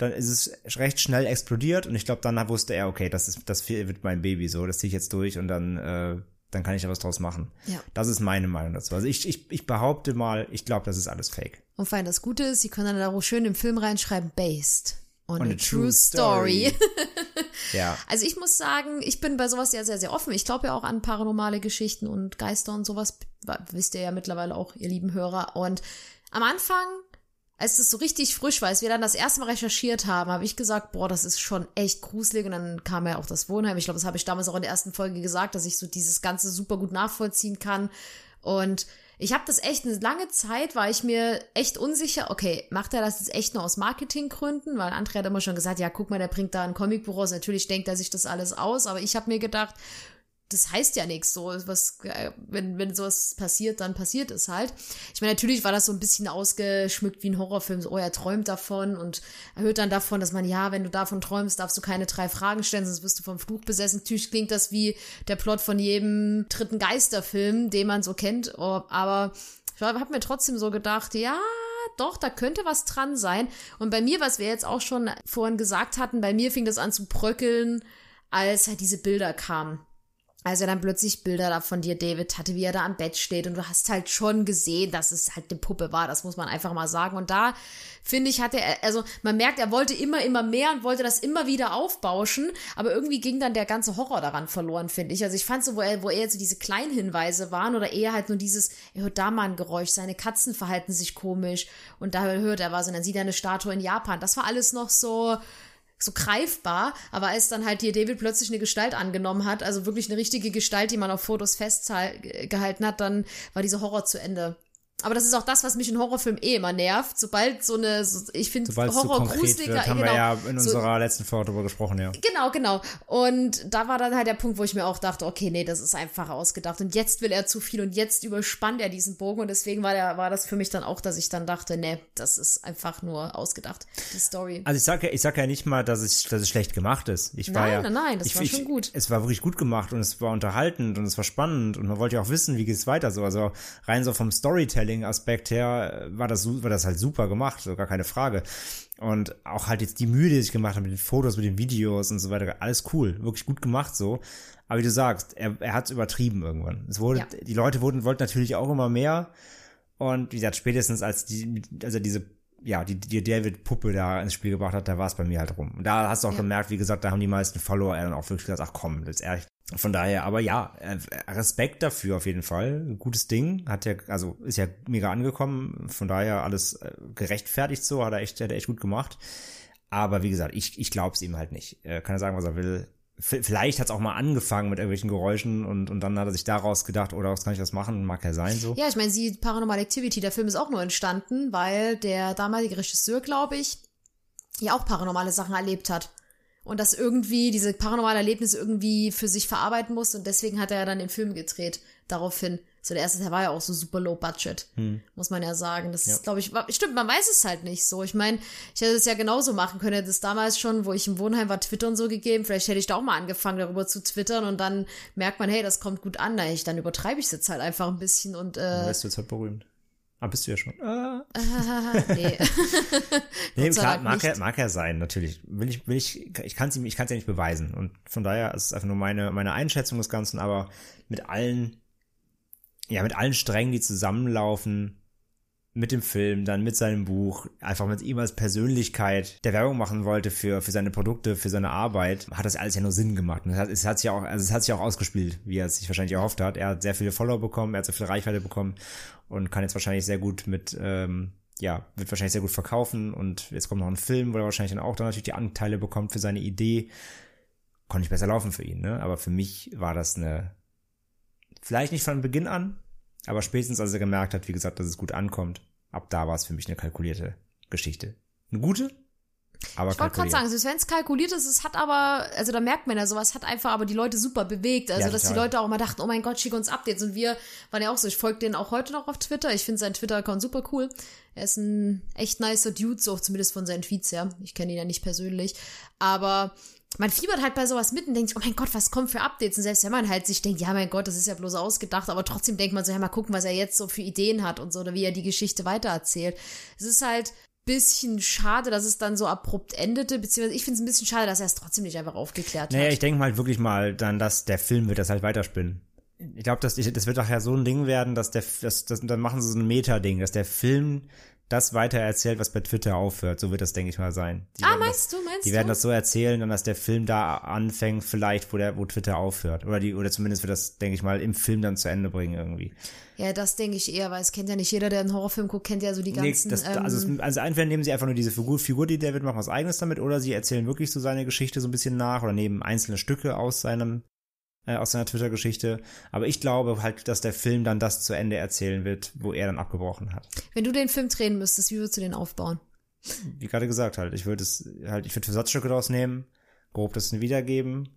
[0.00, 3.40] Dann ist es recht schnell explodiert und ich glaube, dann wusste er, okay, das ist,
[3.44, 6.16] das wird mein Baby so, das ziehe ich jetzt durch und dann, äh,
[6.50, 7.52] dann kann ich da was draus machen.
[7.66, 7.82] Ja.
[7.92, 8.94] Das ist meine Meinung dazu.
[8.94, 11.62] Also ich, ich, ich behaupte mal, ich glaube, das ist alles fake.
[11.76, 14.32] Und vor allem das Gute ist, sie können dann da auch schön im Film reinschreiben,
[14.34, 14.96] based
[15.28, 16.72] on, On a, a true, true story.
[16.74, 16.74] story.
[17.72, 17.96] Ja.
[18.08, 20.32] Also ich muss sagen, ich bin bei sowas ja sehr, sehr offen.
[20.32, 23.18] Ich glaube ja auch an paranormale Geschichten und Geister und sowas.
[23.70, 25.56] Wisst ihr ja mittlerweile auch, ihr lieben Hörer.
[25.56, 25.82] Und
[26.30, 26.86] am Anfang,
[27.60, 30.44] als es so richtig frisch war, als wir dann das erste Mal recherchiert haben, habe
[30.44, 32.46] ich gesagt, boah, das ist schon echt gruselig.
[32.46, 33.76] Und dann kam ja auch das Wohnheim.
[33.76, 35.86] Ich glaube, das habe ich damals auch in der ersten Folge gesagt, dass ich so
[35.86, 37.90] dieses Ganze super gut nachvollziehen kann.
[38.40, 38.86] Und
[39.18, 43.02] ich habe das echt eine lange Zeit, war ich mir echt unsicher, okay, macht er
[43.02, 44.78] das jetzt echt nur aus Marketinggründen?
[44.78, 47.30] Weil André hat immer schon gesagt, ja, guck mal, der bringt da ein Comicbuch raus,
[47.30, 49.74] natürlich denkt er sich das alles aus, aber ich habe mir gedacht,
[50.50, 51.98] das heißt ja nichts so, was,
[52.48, 54.72] wenn, wenn sowas passiert, dann passiert es halt.
[55.14, 58.12] Ich meine, natürlich war das so ein bisschen ausgeschmückt wie ein Horrorfilm, so, oh, er
[58.12, 59.22] träumt davon und
[59.54, 62.28] er hört dann davon, dass man, ja, wenn du davon träumst, darfst du keine drei
[62.28, 64.00] Fragen stellen, sonst wirst du vom Fluch besessen.
[64.00, 64.96] Natürlich klingt das wie
[65.28, 69.32] der Plot von jedem dritten Geisterfilm, den man so kennt, aber
[69.76, 71.38] ich habe mir trotzdem so gedacht, ja,
[71.96, 73.48] doch, da könnte was dran sein.
[73.78, 76.78] Und bei mir, was wir jetzt auch schon vorhin gesagt hatten, bei mir fing das
[76.78, 77.82] an zu bröckeln,
[78.30, 79.80] als halt diese Bilder kamen.
[80.42, 83.18] Als er dann plötzlich Bilder da von dir, David, hatte, wie er da am Bett
[83.18, 86.38] steht und du hast halt schon gesehen, dass es halt eine Puppe war, das muss
[86.38, 87.18] man einfach mal sagen.
[87.18, 87.54] Und da,
[88.02, 91.18] finde ich, hatte er, also man merkt, er wollte immer, immer mehr und wollte das
[91.18, 95.22] immer wieder aufbauschen, aber irgendwie ging dann der ganze Horror daran verloren, finde ich.
[95.22, 98.14] Also ich fand so, wo er, wo eher so diese kleinen Hinweise waren oder eher
[98.14, 101.66] halt nur dieses, er hört da mal ein Geräusch, seine Katzen verhalten sich komisch
[101.98, 104.20] und da hört er was und dann sieht er eine Statue in Japan.
[104.20, 105.36] Das war alles noch so,
[106.02, 110.08] so greifbar, aber als dann halt hier David plötzlich eine Gestalt angenommen hat, also wirklich
[110.08, 114.56] eine richtige Gestalt, die man auf Fotos festgehalten hat, dann war dieser Horror zu Ende.
[115.04, 117.18] Aber das ist auch das, was mich in Horrorfilmen eh immer nervt.
[117.18, 120.58] Sobald so eine, so, ich finde Horror konkret gruseliger, wird, haben genau, wir ja in
[120.58, 122.10] so, unserer letzten Folge darüber gesprochen, ja.
[122.12, 122.82] Genau, genau.
[123.06, 125.80] Und da war dann halt der Punkt, wo ich mir auch dachte, okay, nee, das
[125.80, 126.80] ist einfach ausgedacht.
[126.80, 129.40] Und jetzt will er zu viel und jetzt überspannt er diesen Bogen.
[129.40, 131.98] Und deswegen war, der, war das für mich dann auch, dass ich dann dachte, nee,
[132.14, 134.62] das ist einfach nur ausgedacht, die Story.
[134.64, 137.08] Also ich sag ja, ich sag ja nicht mal, dass es, dass es schlecht gemacht
[137.08, 137.32] ist.
[137.36, 138.90] Ich war Nein, ja, nein, nein, das ich, war ich, schon gut.
[138.92, 141.98] Es war wirklich gut gemacht und es war unterhaltend und es war spannend und man
[141.98, 143.24] wollte ja auch wissen, wie geht es weiter so.
[143.24, 143.52] Also
[143.84, 147.86] rein so vom Storytelling Storytelling-Aspekt her war das, war das halt super gemacht, so gar
[147.86, 148.42] keine Frage.
[148.98, 151.58] Und auch halt jetzt die Mühe, die sich gemacht hat mit den Fotos, mit den
[151.58, 154.20] Videos und so weiter, alles cool, wirklich gut gemacht so.
[154.68, 156.86] Aber wie du sagst, er, er hat es übertrieben irgendwann.
[156.88, 157.26] Es wurde, Ja.
[157.42, 159.30] die Leute wurden, wollten natürlich auch immer mehr.
[159.98, 162.22] Und wie gesagt, spätestens als die, also diese,
[162.62, 165.56] ja, die, die David-Puppe da ins Spiel gebracht hat, da war es bei mir halt
[165.56, 165.72] rum.
[165.76, 166.38] Und da hast du auch Ja.
[166.38, 169.16] gemerkt, wie gesagt, da haben die meisten Follower dann auch wirklich gesagt, ach komm, das
[169.16, 169.46] ist ehrlich.
[169.76, 170.98] Von daher, aber ja, äh,
[171.30, 172.96] Respekt dafür auf jeden Fall.
[172.98, 173.64] Gutes Ding.
[173.68, 175.86] Hat ja, also ist ja mega angekommen.
[175.88, 179.16] Von daher alles äh, gerechtfertigt so, hat er echt, hat er echt gut gemacht.
[179.88, 181.78] Aber wie gesagt, ich, ich glaube es ihm halt nicht.
[181.84, 182.88] Er kann ja sagen, was er will.
[183.20, 186.44] Vielleicht hat es auch mal angefangen mit irgendwelchen Geräuschen und, und dann hat er sich
[186.44, 188.04] daraus gedacht, oder was kann ich das machen?
[188.04, 188.74] Mag ja sein so.
[188.76, 192.78] Ja, ich meine, sie Paranormal Activity, der Film ist auch nur entstanden, weil der damalige
[192.78, 193.78] Regisseur, glaube ich,
[194.60, 196.10] ja auch paranormale Sachen erlebt hat.
[196.64, 200.78] Und das irgendwie, diese paranormale Erlebnisse irgendwie für sich verarbeiten muss und deswegen hat er
[200.78, 201.80] ja dann den Film gedreht.
[202.08, 202.58] Daraufhin.
[202.82, 204.66] So der erste Teil war ja auch so super low budget,
[205.14, 205.92] muss man ja sagen.
[205.92, 208.02] Das ist, glaube ich, stimmt, man weiß es halt nicht so.
[208.02, 208.38] Ich meine,
[208.74, 211.48] ich hätte es ja genauso machen können, hätte es damals schon, wo ich im Wohnheim
[211.48, 212.44] war, Twitter und so gegeben.
[212.44, 215.62] Vielleicht hätte ich da auch mal angefangen, darüber zu twittern und dann merkt man, hey,
[215.62, 216.34] das kommt gut an.
[216.36, 219.04] Na, ich, dann übertreibe ich es jetzt halt einfach ein bisschen und äh, Dann wärst
[219.04, 219.66] du jetzt halt berühmt.
[220.22, 220.74] Ah, bist du ja schon.
[220.82, 221.24] Ah.
[222.08, 222.36] nee.
[223.56, 225.40] Nee, klar, mag er, mag er sein, natürlich.
[225.44, 227.74] Will ich, will ich, ich kann es ihm, ich kann es ja nicht beweisen.
[227.74, 230.68] Und von daher ist es einfach nur meine, meine Einschätzung des Ganzen, aber
[231.08, 231.76] mit allen,
[232.90, 235.00] ja, mit allen Strängen, die zusammenlaufen,
[235.72, 240.04] mit dem Film, dann mit seinem Buch, einfach mit ihm als Persönlichkeit, der Werbung machen
[240.04, 243.44] wollte für, für seine Produkte, für seine Arbeit, hat das alles ja nur Sinn gemacht.
[243.44, 245.66] Und es hat, es hat sich auch, also es hat sich auch ausgespielt, wie er
[245.66, 246.56] es sich wahrscheinlich erhofft hat.
[246.56, 248.74] Er hat sehr viele Follower bekommen, er hat sehr viel Reichweite bekommen
[249.28, 253.50] und kann jetzt wahrscheinlich sehr gut mit, ähm, ja, wird wahrscheinlich sehr gut verkaufen und
[253.52, 256.12] jetzt kommt noch ein Film, wo er wahrscheinlich dann auch dann natürlich die Anteile bekommt
[256.12, 256.90] für seine Idee.
[257.86, 259.00] Konnte nicht besser laufen für ihn, ne?
[259.02, 260.52] Aber für mich war das eine,
[261.70, 262.76] vielleicht nicht von Beginn an,
[263.26, 265.60] aber spätestens als er gemerkt hat, wie gesagt, dass es gut ankommt,
[265.92, 267.36] ab da war es für mich eine kalkulierte
[267.70, 268.16] Geschichte.
[268.50, 268.90] Eine gute,
[269.76, 272.58] aber Ich wollte gerade sagen, selbst wenn es kalkuliert ist, es hat aber, also da
[272.58, 274.90] merkt man ja sowas, hat einfach aber die Leute super bewegt.
[274.90, 275.34] Also, Ja, dass die.
[275.34, 277.04] Leute auch mal dachten, oh mein Gott, schick uns Updates.
[277.04, 277.36] Und wir
[277.70, 279.54] waren ja auch so, ich folge denen auch heute noch auf Twitter.
[279.54, 280.88] Ich finde seinen Twitter-Account super cool.
[281.36, 284.30] Er ist ein echt nicer Dude, so zumindest von seinen Tweets her.
[284.42, 285.54] Ich kenne ihn ja nicht persönlich.
[286.00, 286.52] Aber
[286.98, 289.56] man fiebert halt bei sowas mit und denkt, oh mein Gott, was kommt für Updates?
[289.56, 292.08] Und selbst wenn man halt sich denkt, ja mein Gott, das ist ja bloß ausgedacht,
[292.08, 294.60] aber trotzdem denkt man so, ja mal gucken, was er jetzt so für Ideen hat
[294.60, 296.36] und so, oder wie er die Geschichte weitererzählt.
[296.78, 297.32] Es ist halt
[297.66, 301.26] bisschen schade, dass es dann so abrupt endete, beziehungsweise ich finde es ein bisschen schade,
[301.26, 302.92] dass er es trotzdem nicht einfach aufgeklärt Naja, hat.
[302.92, 305.80] ich denke mal wirklich mal dann, dass der Film wird das halt weiterspinnen.
[306.34, 309.20] Ich glaube, das, das wird nachher so ein Ding werden, dass der, das, das, dann
[309.20, 311.08] machen sie so ein Meta-Ding, dass der Film
[311.50, 313.38] das weiter erzählt, was bei Twitter aufhört.
[313.40, 314.46] So wird das, denke ich mal, sein.
[314.58, 315.56] Die ah, meinst das, du, meinst Die du?
[315.56, 319.18] werden das so erzählen, dann, dass der Film da anfängt, vielleicht, wo der, wo Twitter
[319.18, 319.66] aufhört.
[319.66, 322.34] Oder die, oder zumindest wird das, denke ich mal, im Film dann zu Ende bringen
[322.34, 322.72] irgendwie.
[323.16, 325.66] ja, das denke ich eher, weil es kennt ja nicht jeder, der einen Horrorfilm guckt,
[325.66, 326.48] kennt ja so die Nee, ganzen.
[326.50, 329.22] das, ähm, also, es- also entweder nehmen sie einfach nur diese Figur, Figur, die David
[329.24, 332.22] macht, was eigenes damit, oder sie erzählen wirklich so seine Geschichte so ein bisschen nach
[332.22, 334.04] oder nehmen einzelne Stücke aus seinem,
[334.66, 335.80] äh, aus seiner Twitter-Geschichte.
[336.12, 339.46] Aber ich glaube halt, dass der Film dann das zu Ende erzählen wird, wo er
[339.46, 340.28] dann abgebrochen hat.
[340.54, 342.60] wenn du den Film drehen müsstest, wie würdest du den aufbauen?
[343.38, 346.26] Wie gerade gesagt halt, ich würde es halt, ich würde Versatzstücke daraus nehmen,
[346.74, 347.88] grob das wiedergeben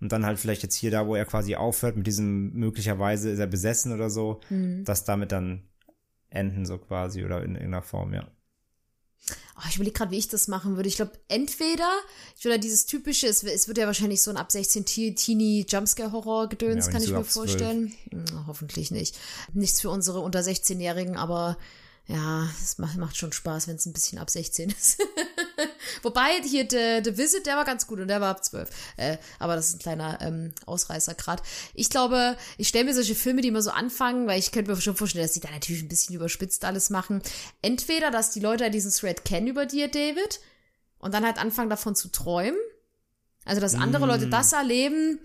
[0.00, 3.38] und dann halt vielleicht jetzt hier da, wo er quasi aufhört, mit diesem möglicherweise ist
[3.38, 4.40] er besessen oder so,
[4.84, 5.62] das damit dann
[6.28, 8.30] enden so quasi oder in irgendeiner Form, ja.
[9.56, 10.88] Oh, ich überlege gerade, wie ich das machen würde.
[10.88, 11.88] Ich glaube, entweder,
[12.36, 15.64] ich würde dieses typische, es, es wird ja wahrscheinlich so ein ab 16 Te- Teenie
[15.68, 17.32] Jumpscare-Horror-Gedöns, Ja, kann ich mir ab 12.
[17.32, 17.94] vorstellen.
[18.10, 19.16] Hm, hoffentlich nicht.
[19.52, 21.56] Nichts für unsere unter 16-Jährigen, aber
[22.08, 24.98] ja, es macht, macht schon Spaß, wenn es ein bisschen ab 16 ist.
[26.02, 28.68] Wobei hier The, The Visit, der war ganz gut und der war ab 12.
[28.96, 31.42] Äh, aber das ist ein kleiner ähm, Ausreißer gerade.
[31.74, 34.80] Ich glaube, ich stelle mir solche Filme, die immer so anfangen, weil ich könnte mir
[34.80, 37.22] schon vorstellen, dass die da natürlich ein bisschen überspitzt alles machen.
[37.60, 40.40] Entweder, dass die Leute diesen Thread kennen über dir, David,
[40.98, 42.58] und dann halt anfangen davon zu träumen.
[43.44, 45.18] Also, dass andere Leute das erleben.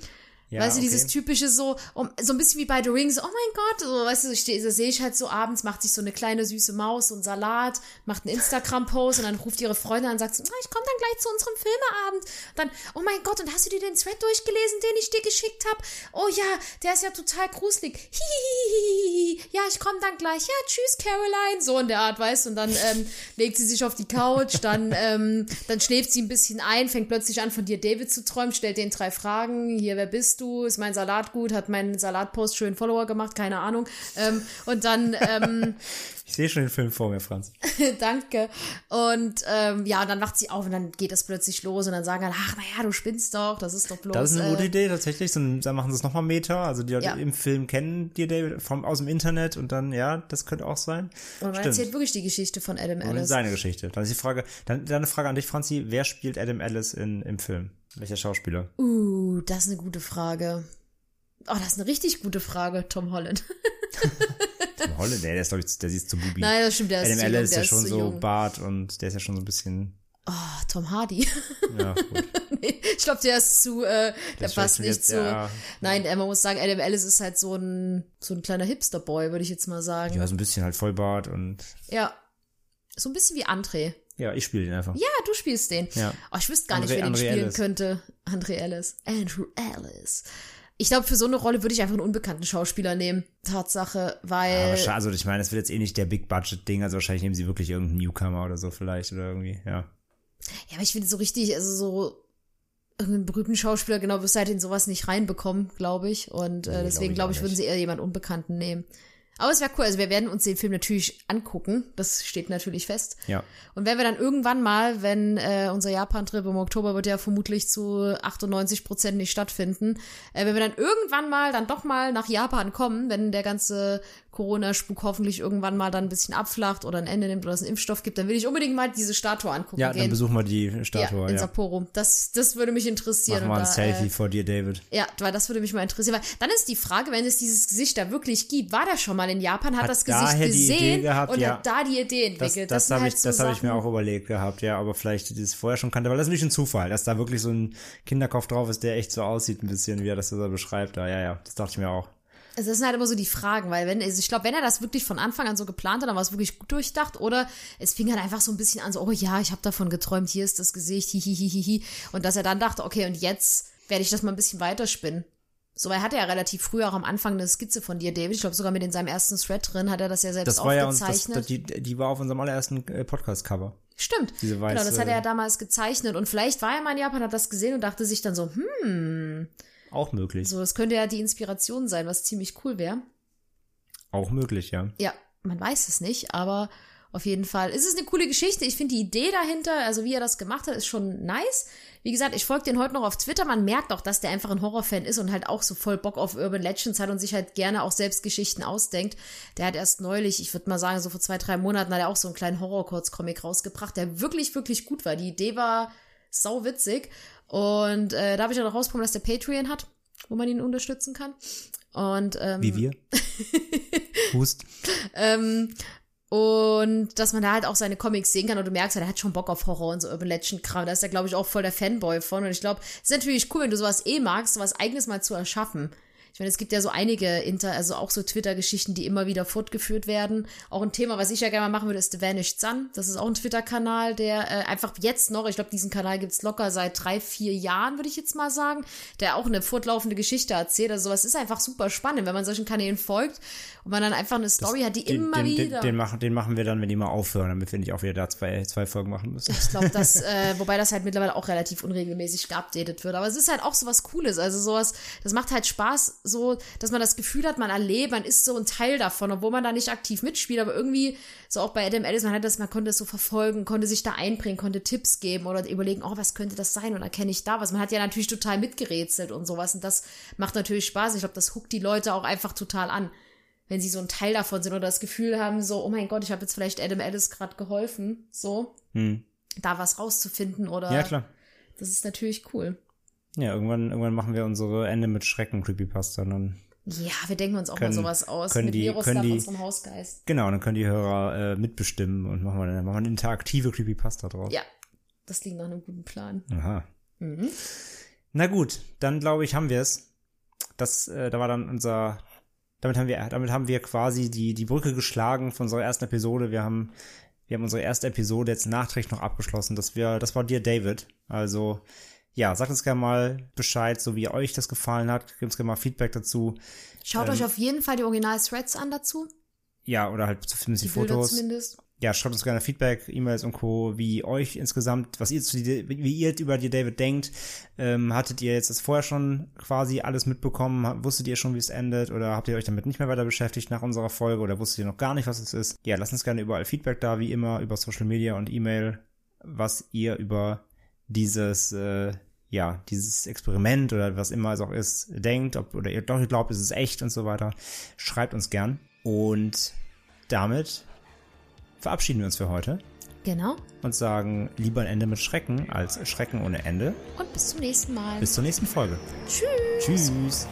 [0.50, 1.12] Ja, weißt du, dieses okay.
[1.12, 4.06] typische so, um, so ein bisschen wie bei The Ring, so, oh mein Gott, so,
[4.06, 6.46] weißt du, ich steh- das sehe ich halt so abends, macht sich so eine kleine
[6.46, 10.20] süße Maus, so einen Salat, macht einen Instagram-Post und dann ruft ihre Freundin an und
[10.20, 12.32] sagt so, ah, ich komme dann gleich zu unserem Filmeabend.
[12.56, 15.66] Dann, oh mein Gott, und hast du dir den Thread durchgelesen, den ich dir geschickt
[15.66, 15.84] habe?
[16.14, 18.10] Oh ja, der ist ja total gruselig.
[18.12, 19.42] Hihihihi.
[19.52, 20.48] Ja, ich komme dann gleich.
[20.48, 21.62] Ja, tschüss, Caroline.
[21.62, 24.56] So in der Art, weißt du, und dann ähm, legt sie sich auf die Couch,
[24.62, 28.24] dann, ähm, dann schläft sie ein bisschen ein, fängt plötzlich an, von dir David zu
[28.24, 30.66] träumen, stellt den drei Fragen, hier, wer bist spinnst du?
[30.66, 31.52] Ist mein Salat gut?
[31.52, 33.36] Hat mein Salatpost schön Follower gemacht?
[33.36, 33.86] Keine Ahnung.
[34.16, 35.76] Ähm, und dann, ähm,
[36.26, 37.54] Ich sehe schon den Film vor mir, Franz.
[38.00, 38.50] danke.
[38.90, 41.94] Und ähm, ja, und dann wacht sie auf und dann geht das plötzlich los und
[41.94, 44.14] dann sagen alle, ach naja, du spinnst doch, das ist doch bloß.
[44.14, 45.32] Das ist eine gute äh, Idee, tatsächlich.
[45.32, 46.66] So, dann machen sie es nochmal Meta.
[46.66, 47.14] Also die Leute Ja.
[47.14, 50.78] im Film kennen die David vom, aus dem Internet und dann, ja, das könnte auch
[50.78, 51.10] sein.
[51.40, 51.68] Und man Stimmt.
[51.68, 53.30] erzählt wirklich die Geschichte von Adam Und Ellis.
[53.30, 53.88] seine Geschichte.
[53.88, 55.86] Dann ist die Frage, dann, dann eine Frage an dich, Franzi.
[55.88, 57.70] Wer spielt Adam Ellis in, im Film?
[58.00, 58.70] Welcher Schauspieler?
[58.78, 60.64] Uh, das ist eine gute Frage.
[61.48, 63.44] Oh, das ist eine richtig gute Frage, Tom Holland.
[64.78, 65.22] Tom Holland?
[65.24, 66.42] Nee, der ist, glaube ich, der sieht zu Bubi.
[66.42, 68.20] Nein, das stimmt, der ist Adam zu jung, ist ja schon so jung.
[68.20, 69.94] Bart und der ist ja schon so ein bisschen,
[70.30, 70.34] Oh,
[70.68, 71.26] Tom Hardy.
[71.80, 72.26] ja, gut.
[72.62, 75.16] Nee, ich glaube, der ist zu, äh, der passt nicht jetzt, zu.
[75.16, 75.50] ja.
[75.80, 79.32] Nein, äh, man muss sagen, Adam Ellis ist halt so ein, so ein kleiner Hipster-Boy,
[79.32, 80.16] würde ich jetzt mal sagen.
[80.18, 82.14] Ja, so ein bisschen halt Vollbart und, Ja.
[82.98, 83.94] So ein bisschen wie André.
[84.18, 84.96] Ja, ich spiele den einfach.
[84.96, 85.88] Ja, du spielst den.
[85.96, 86.14] Ja.
[86.32, 87.54] Oh, ich wüsste gar nicht, André- wer den André spielen Ellis.
[87.56, 88.02] könnte.
[88.26, 88.98] André Ellis.
[89.06, 90.24] Andrew Ellis.
[90.80, 93.24] Ich glaube, für so eine Rolle würde ich einfach einen unbekannten Schauspieler nehmen.
[93.44, 94.56] Tatsache, weil.
[94.56, 96.96] Aber scha- also ich meine, das wird jetzt eh nicht der Big Budget Ding, also
[96.96, 99.86] wahrscheinlich nehmen sie wirklich irgendeinen Newcomer oder so vielleicht oder irgendwie, ja.
[100.70, 102.24] Ja, aber ich finde so richtig, also so
[103.00, 106.32] irgendeinen berühmten Schauspieler, genau, bis halt in sowas nicht reinbekommen, glaube ich.
[106.32, 107.58] Und äh, Nee, deswegen, glaub glaube ich ich, auch würden nicht.
[107.58, 108.86] sie eher jemanden Unbekannten nehmen.
[109.38, 112.88] Aber es wäre cool, also wir werden uns den Film natürlich angucken, das steht natürlich
[112.88, 113.18] fest.
[113.28, 113.44] Ja.
[113.76, 117.70] Und wenn wir dann irgendwann mal, wenn äh, unser Japan-Trip im Oktober wird ja vermutlich
[117.70, 120.00] zu 98 Prozent nicht stattfinden,
[120.34, 124.02] äh, wenn wir dann irgendwann mal dann doch mal nach Japan kommen, wenn der ganze
[124.38, 127.72] Corona-Spuk hoffentlich irgendwann mal dann ein bisschen abflacht oder ein Ende nimmt oder es einen
[127.72, 130.02] Impfstoff gibt, dann will ich unbedingt mal diese Statue angucken Ja, gehen.
[130.02, 131.40] dann besuchen wir die ja, Statue, in ja.
[131.40, 131.88] Sapporo.
[131.94, 133.42] Das, das würde mich interessieren.
[133.42, 134.84] Wir und ein da, Selfie Äh, vor dir, David.
[134.92, 136.16] ja, weil das würde mich mal interessieren.
[136.16, 139.18] Weil dann ist die Frage, wenn es dieses Gesicht da wirklich gibt, war der schon
[139.18, 141.54] mal in Japan, hat, Hat das Gesicht gesehen gehabt, und ja.
[141.56, 142.72] hat da die Idee Das, entwickelt.
[142.72, 144.94] das, sind habe halt ich, so das habe ich mir auch überlegt gehabt, ja, aber
[144.94, 147.50] vielleicht das vorher schon kannte, weil das ist natürlich ein Zufall, dass da wirklich so
[147.50, 147.74] ein
[148.06, 150.96] Kinderkopf drauf ist, der echt so aussieht ein bisschen, wie er das so beschreibt.
[150.98, 152.08] Ja, ja, ja, das dachte ich mir auch.
[152.58, 154.62] Also das sind halt immer so die Fragen, weil wenn, also ich glaube, wenn er
[154.62, 157.48] das wirklich von Anfang an so geplant hat, dann war es wirklich gut durchdacht oder
[157.80, 160.28] es fing halt einfach so ein bisschen an, so, oh ja, ich habe davon geträumt,
[160.30, 161.84] hier ist das Gesicht, hihihihihi.
[162.12, 165.24] Und dass er dann dachte, okay, und jetzt werde ich das mal ein bisschen weiterspinnen.
[165.76, 168.32] So, weil er hatte ja relativ früh auch am Anfang eine Skizze von dir, David.
[168.34, 170.66] Ich glaube, sogar mit in seinem ersten Thread drin hat er das ja selbst Das
[170.66, 171.50] war ja uns, das, aufgezeichnet.
[171.50, 173.76] die, die war auf unserem allerersten äh, Podcast-Cover.
[173.96, 174.34] Stimmt.
[174.42, 176.16] diese genau, das weiße- hat er ja damals gezeichnet.
[176.16, 178.50] Und vielleicht war er mal in Japan, hat das gesehen und dachte sich dann so,
[178.82, 179.48] hm,
[179.92, 180.50] Auch möglich.
[180.50, 183.02] so, das könnte ja die Inspiration sein, was ziemlich cool wäre.
[184.12, 184.92] Auch möglich, ja.
[185.00, 185.14] Ja,
[185.44, 186.70] man weiß es nicht, aber
[187.12, 188.66] auf jeden Fall ist es eine coole Geschichte.
[188.66, 191.68] Ich finde die Idee dahinter, also wie er das gemacht hat, ist schon nice.
[192.04, 193.46] Wie gesagt, ich folge den heute noch auf Twitter.
[193.46, 196.18] Man merkt auch, dass der einfach ein Horrorfan ist und halt auch so voll Bock
[196.18, 199.18] auf Urban Legends hat und sich halt gerne auch selbst Geschichten ausdenkt.
[199.58, 202.10] Der hat erst neulich, ich würde mal sagen, so vor zwei, drei Monaten hat er
[202.10, 205.16] auch so einen kleinen Horror-Kurzcomic rausgebracht, der wirklich, wirklich gut war.
[205.16, 205.92] Die Idee war
[206.30, 207.10] sau witzig.
[207.48, 209.88] Und äh, da habe ich auch noch rausbekommen, dass der Patreon hat,
[210.30, 211.34] wo man ihn unterstützen kann.
[211.94, 212.92] Und ähm, Wie wir.
[214.34, 214.66] Hust.
[215.14, 215.74] ähm,
[216.30, 219.08] und dass man da halt auch seine Comics sehen kann und du merkst, ja, der
[219.08, 220.86] hat schon Bock auf Horror und so Urban Legend Kram.
[220.86, 222.44] Da ist er, glaube ich, auch voll der Fanboy von.
[222.44, 225.24] Und ich glaube, es ist natürlich cool, wenn du sowas eh magst, sowas eigenes mal
[225.24, 225.92] zu erschaffen.
[226.38, 229.44] Ich meine, es gibt ja so einige Inter, also auch so Twitter-Geschichten, die immer wieder
[229.44, 230.46] fortgeführt werden.
[230.70, 232.92] Auch ein Thema, was ich ja gerne mal machen würde, ist The Vanished Sun.
[232.94, 236.44] Das ist auch ein Twitter-Kanal, der äh, einfach jetzt noch, ich glaube, diesen Kanal gibt's
[236.44, 238.86] locker seit drei, vier Jahren, würde ich jetzt mal sagen,
[239.20, 240.92] der auch eine fortlaufende Geschichte erzählt.
[240.92, 243.40] Also sowas ist einfach super spannend, wenn man solchen Kanälen folgt
[243.84, 245.80] und man dann einfach eine Story hat, die Den, immer den, wieder.
[245.80, 248.04] den, den, machen, den machen wir dann, wenn die mal aufhören, damit wir nicht auch
[248.04, 249.56] wieder da zwei, zwei Folgen machen müssen.
[249.60, 253.16] Ich glaube, das, äh, wobei das halt mittlerweile auch relativ unregelmäßig geupdatet wird.
[253.16, 254.38] Aber es ist halt auch so was Cooles.
[254.38, 258.24] Also sowas, das macht halt Spaß, so, dass man das Gefühl hat, man erlebt, man
[258.24, 261.18] ist so ein Teil davon, obwohl man da nicht aktiv mitspielt, aber irgendwie,
[261.50, 264.04] so auch bei Adam Ellis, man hat das, man konnte es so verfolgen, konnte sich
[264.04, 267.44] da einbringen, konnte Tipps geben oder überlegen, oh, was könnte das sein und erkenne ich
[267.44, 267.72] da was.
[267.72, 270.04] Man hat ja natürlich total mitgerätselt und sowas und das
[270.38, 271.16] macht natürlich Spaß.
[271.16, 273.10] Ich glaube, das huckt die Leute auch einfach total an.
[273.70, 276.24] Wenn sie so ein Teil davon sind oder das Gefühl haben, so, oh mein Gott,
[276.24, 279.24] ich habe jetzt vielleicht Adam Ellis gerade geholfen, so, Hm.
[279.62, 281.26] da was rauszufinden oder Ja, klar.
[281.78, 282.78] das ist natürlich cool.
[283.36, 286.56] Ja, irgendwann, irgendwann machen wir unsere Ende mit Schrecken Creepypasta dann.
[286.86, 288.54] Ja, wir denken uns auch Können- mal sowas aus.
[288.54, 290.26] können mit die- Miroslav, können die- unserem Hausgeist.
[290.26, 293.72] Genau, dann können die Hörer äh, mitbestimmen und machen wir, dann machen wir eine interaktive
[293.72, 294.54] Creepypasta draus.
[294.54, 294.62] Ja,
[295.26, 296.44] das klingt nach einem guten Plan.
[296.52, 296.84] Aha.
[297.20, 297.50] Mhm.
[298.34, 300.14] Na gut, dann glaube ich, haben wir es.
[300.78, 302.20] Das, äh, da war dann unser,
[302.82, 306.52] damit haben wir, damit haben wir quasi die, die Brücke geschlagen von unserer ersten Episode.
[306.52, 306.92] Wir haben,
[307.48, 309.76] wir haben unsere erste Episode jetzt nachträglich noch abgeschlossen.
[309.76, 311.08] Das wir, das war dir, David.
[311.28, 311.82] Also,
[312.38, 315.28] ja, sagt uns gerne mal Bescheid, so wie euch das gefallen hat.
[315.28, 316.54] Gebt uns gerne mal Feedback dazu.
[317.04, 319.28] Schaut Ähm, euch auf jeden Fall die Original-Threads an dazu.
[319.86, 321.32] Ja, oder halt zumindest die, Die Fotos.
[321.32, 321.78] zumindest.
[322.00, 326.14] ja, schreibt uns gerne Feedback, E-Mails und Co., wie euch insgesamt, was ihr zu wie
[326.14, 327.32] ihr über die David denkt.
[327.80, 331.04] Ähm, hattet ihr jetzt das vorher schon quasi alles mitbekommen?
[331.04, 332.12] Wusstet ihr schon, wie es endet?
[332.12, 334.44] Oder habt ihr euch damit nicht mehr weiter beschäftigt nach unserer Folge?
[334.44, 335.76] Oder wusstet ihr noch gar nicht, was es ist?
[335.88, 339.00] Ja, lasst uns gerne überall Feedback da, wie immer, über Social Media und E-Mail,
[339.44, 340.66] was ihr über
[341.08, 342.12] dieses, äh,
[342.50, 346.52] ja, dieses Experiment oder was immer es auch ist, denkt, ob, oder ihr doch glaubt,
[346.52, 347.54] es ist echt und so weiter.
[347.98, 348.80] Schreibt uns gern.
[349.04, 349.74] Und
[350.30, 350.84] damit
[351.80, 352.80] verabschieden wir uns für heute
[353.24, 353.58] Genau.
[353.82, 356.94] und sagen lieber ein Ende mit Schrecken als Schrecken ohne Ende.
[357.18, 358.20] Und bis zum nächsten Mal.
[358.20, 358.98] Bis zur nächsten Folge.
[359.28, 360.12] Tschüss.
[360.12, 360.48] Tschüss.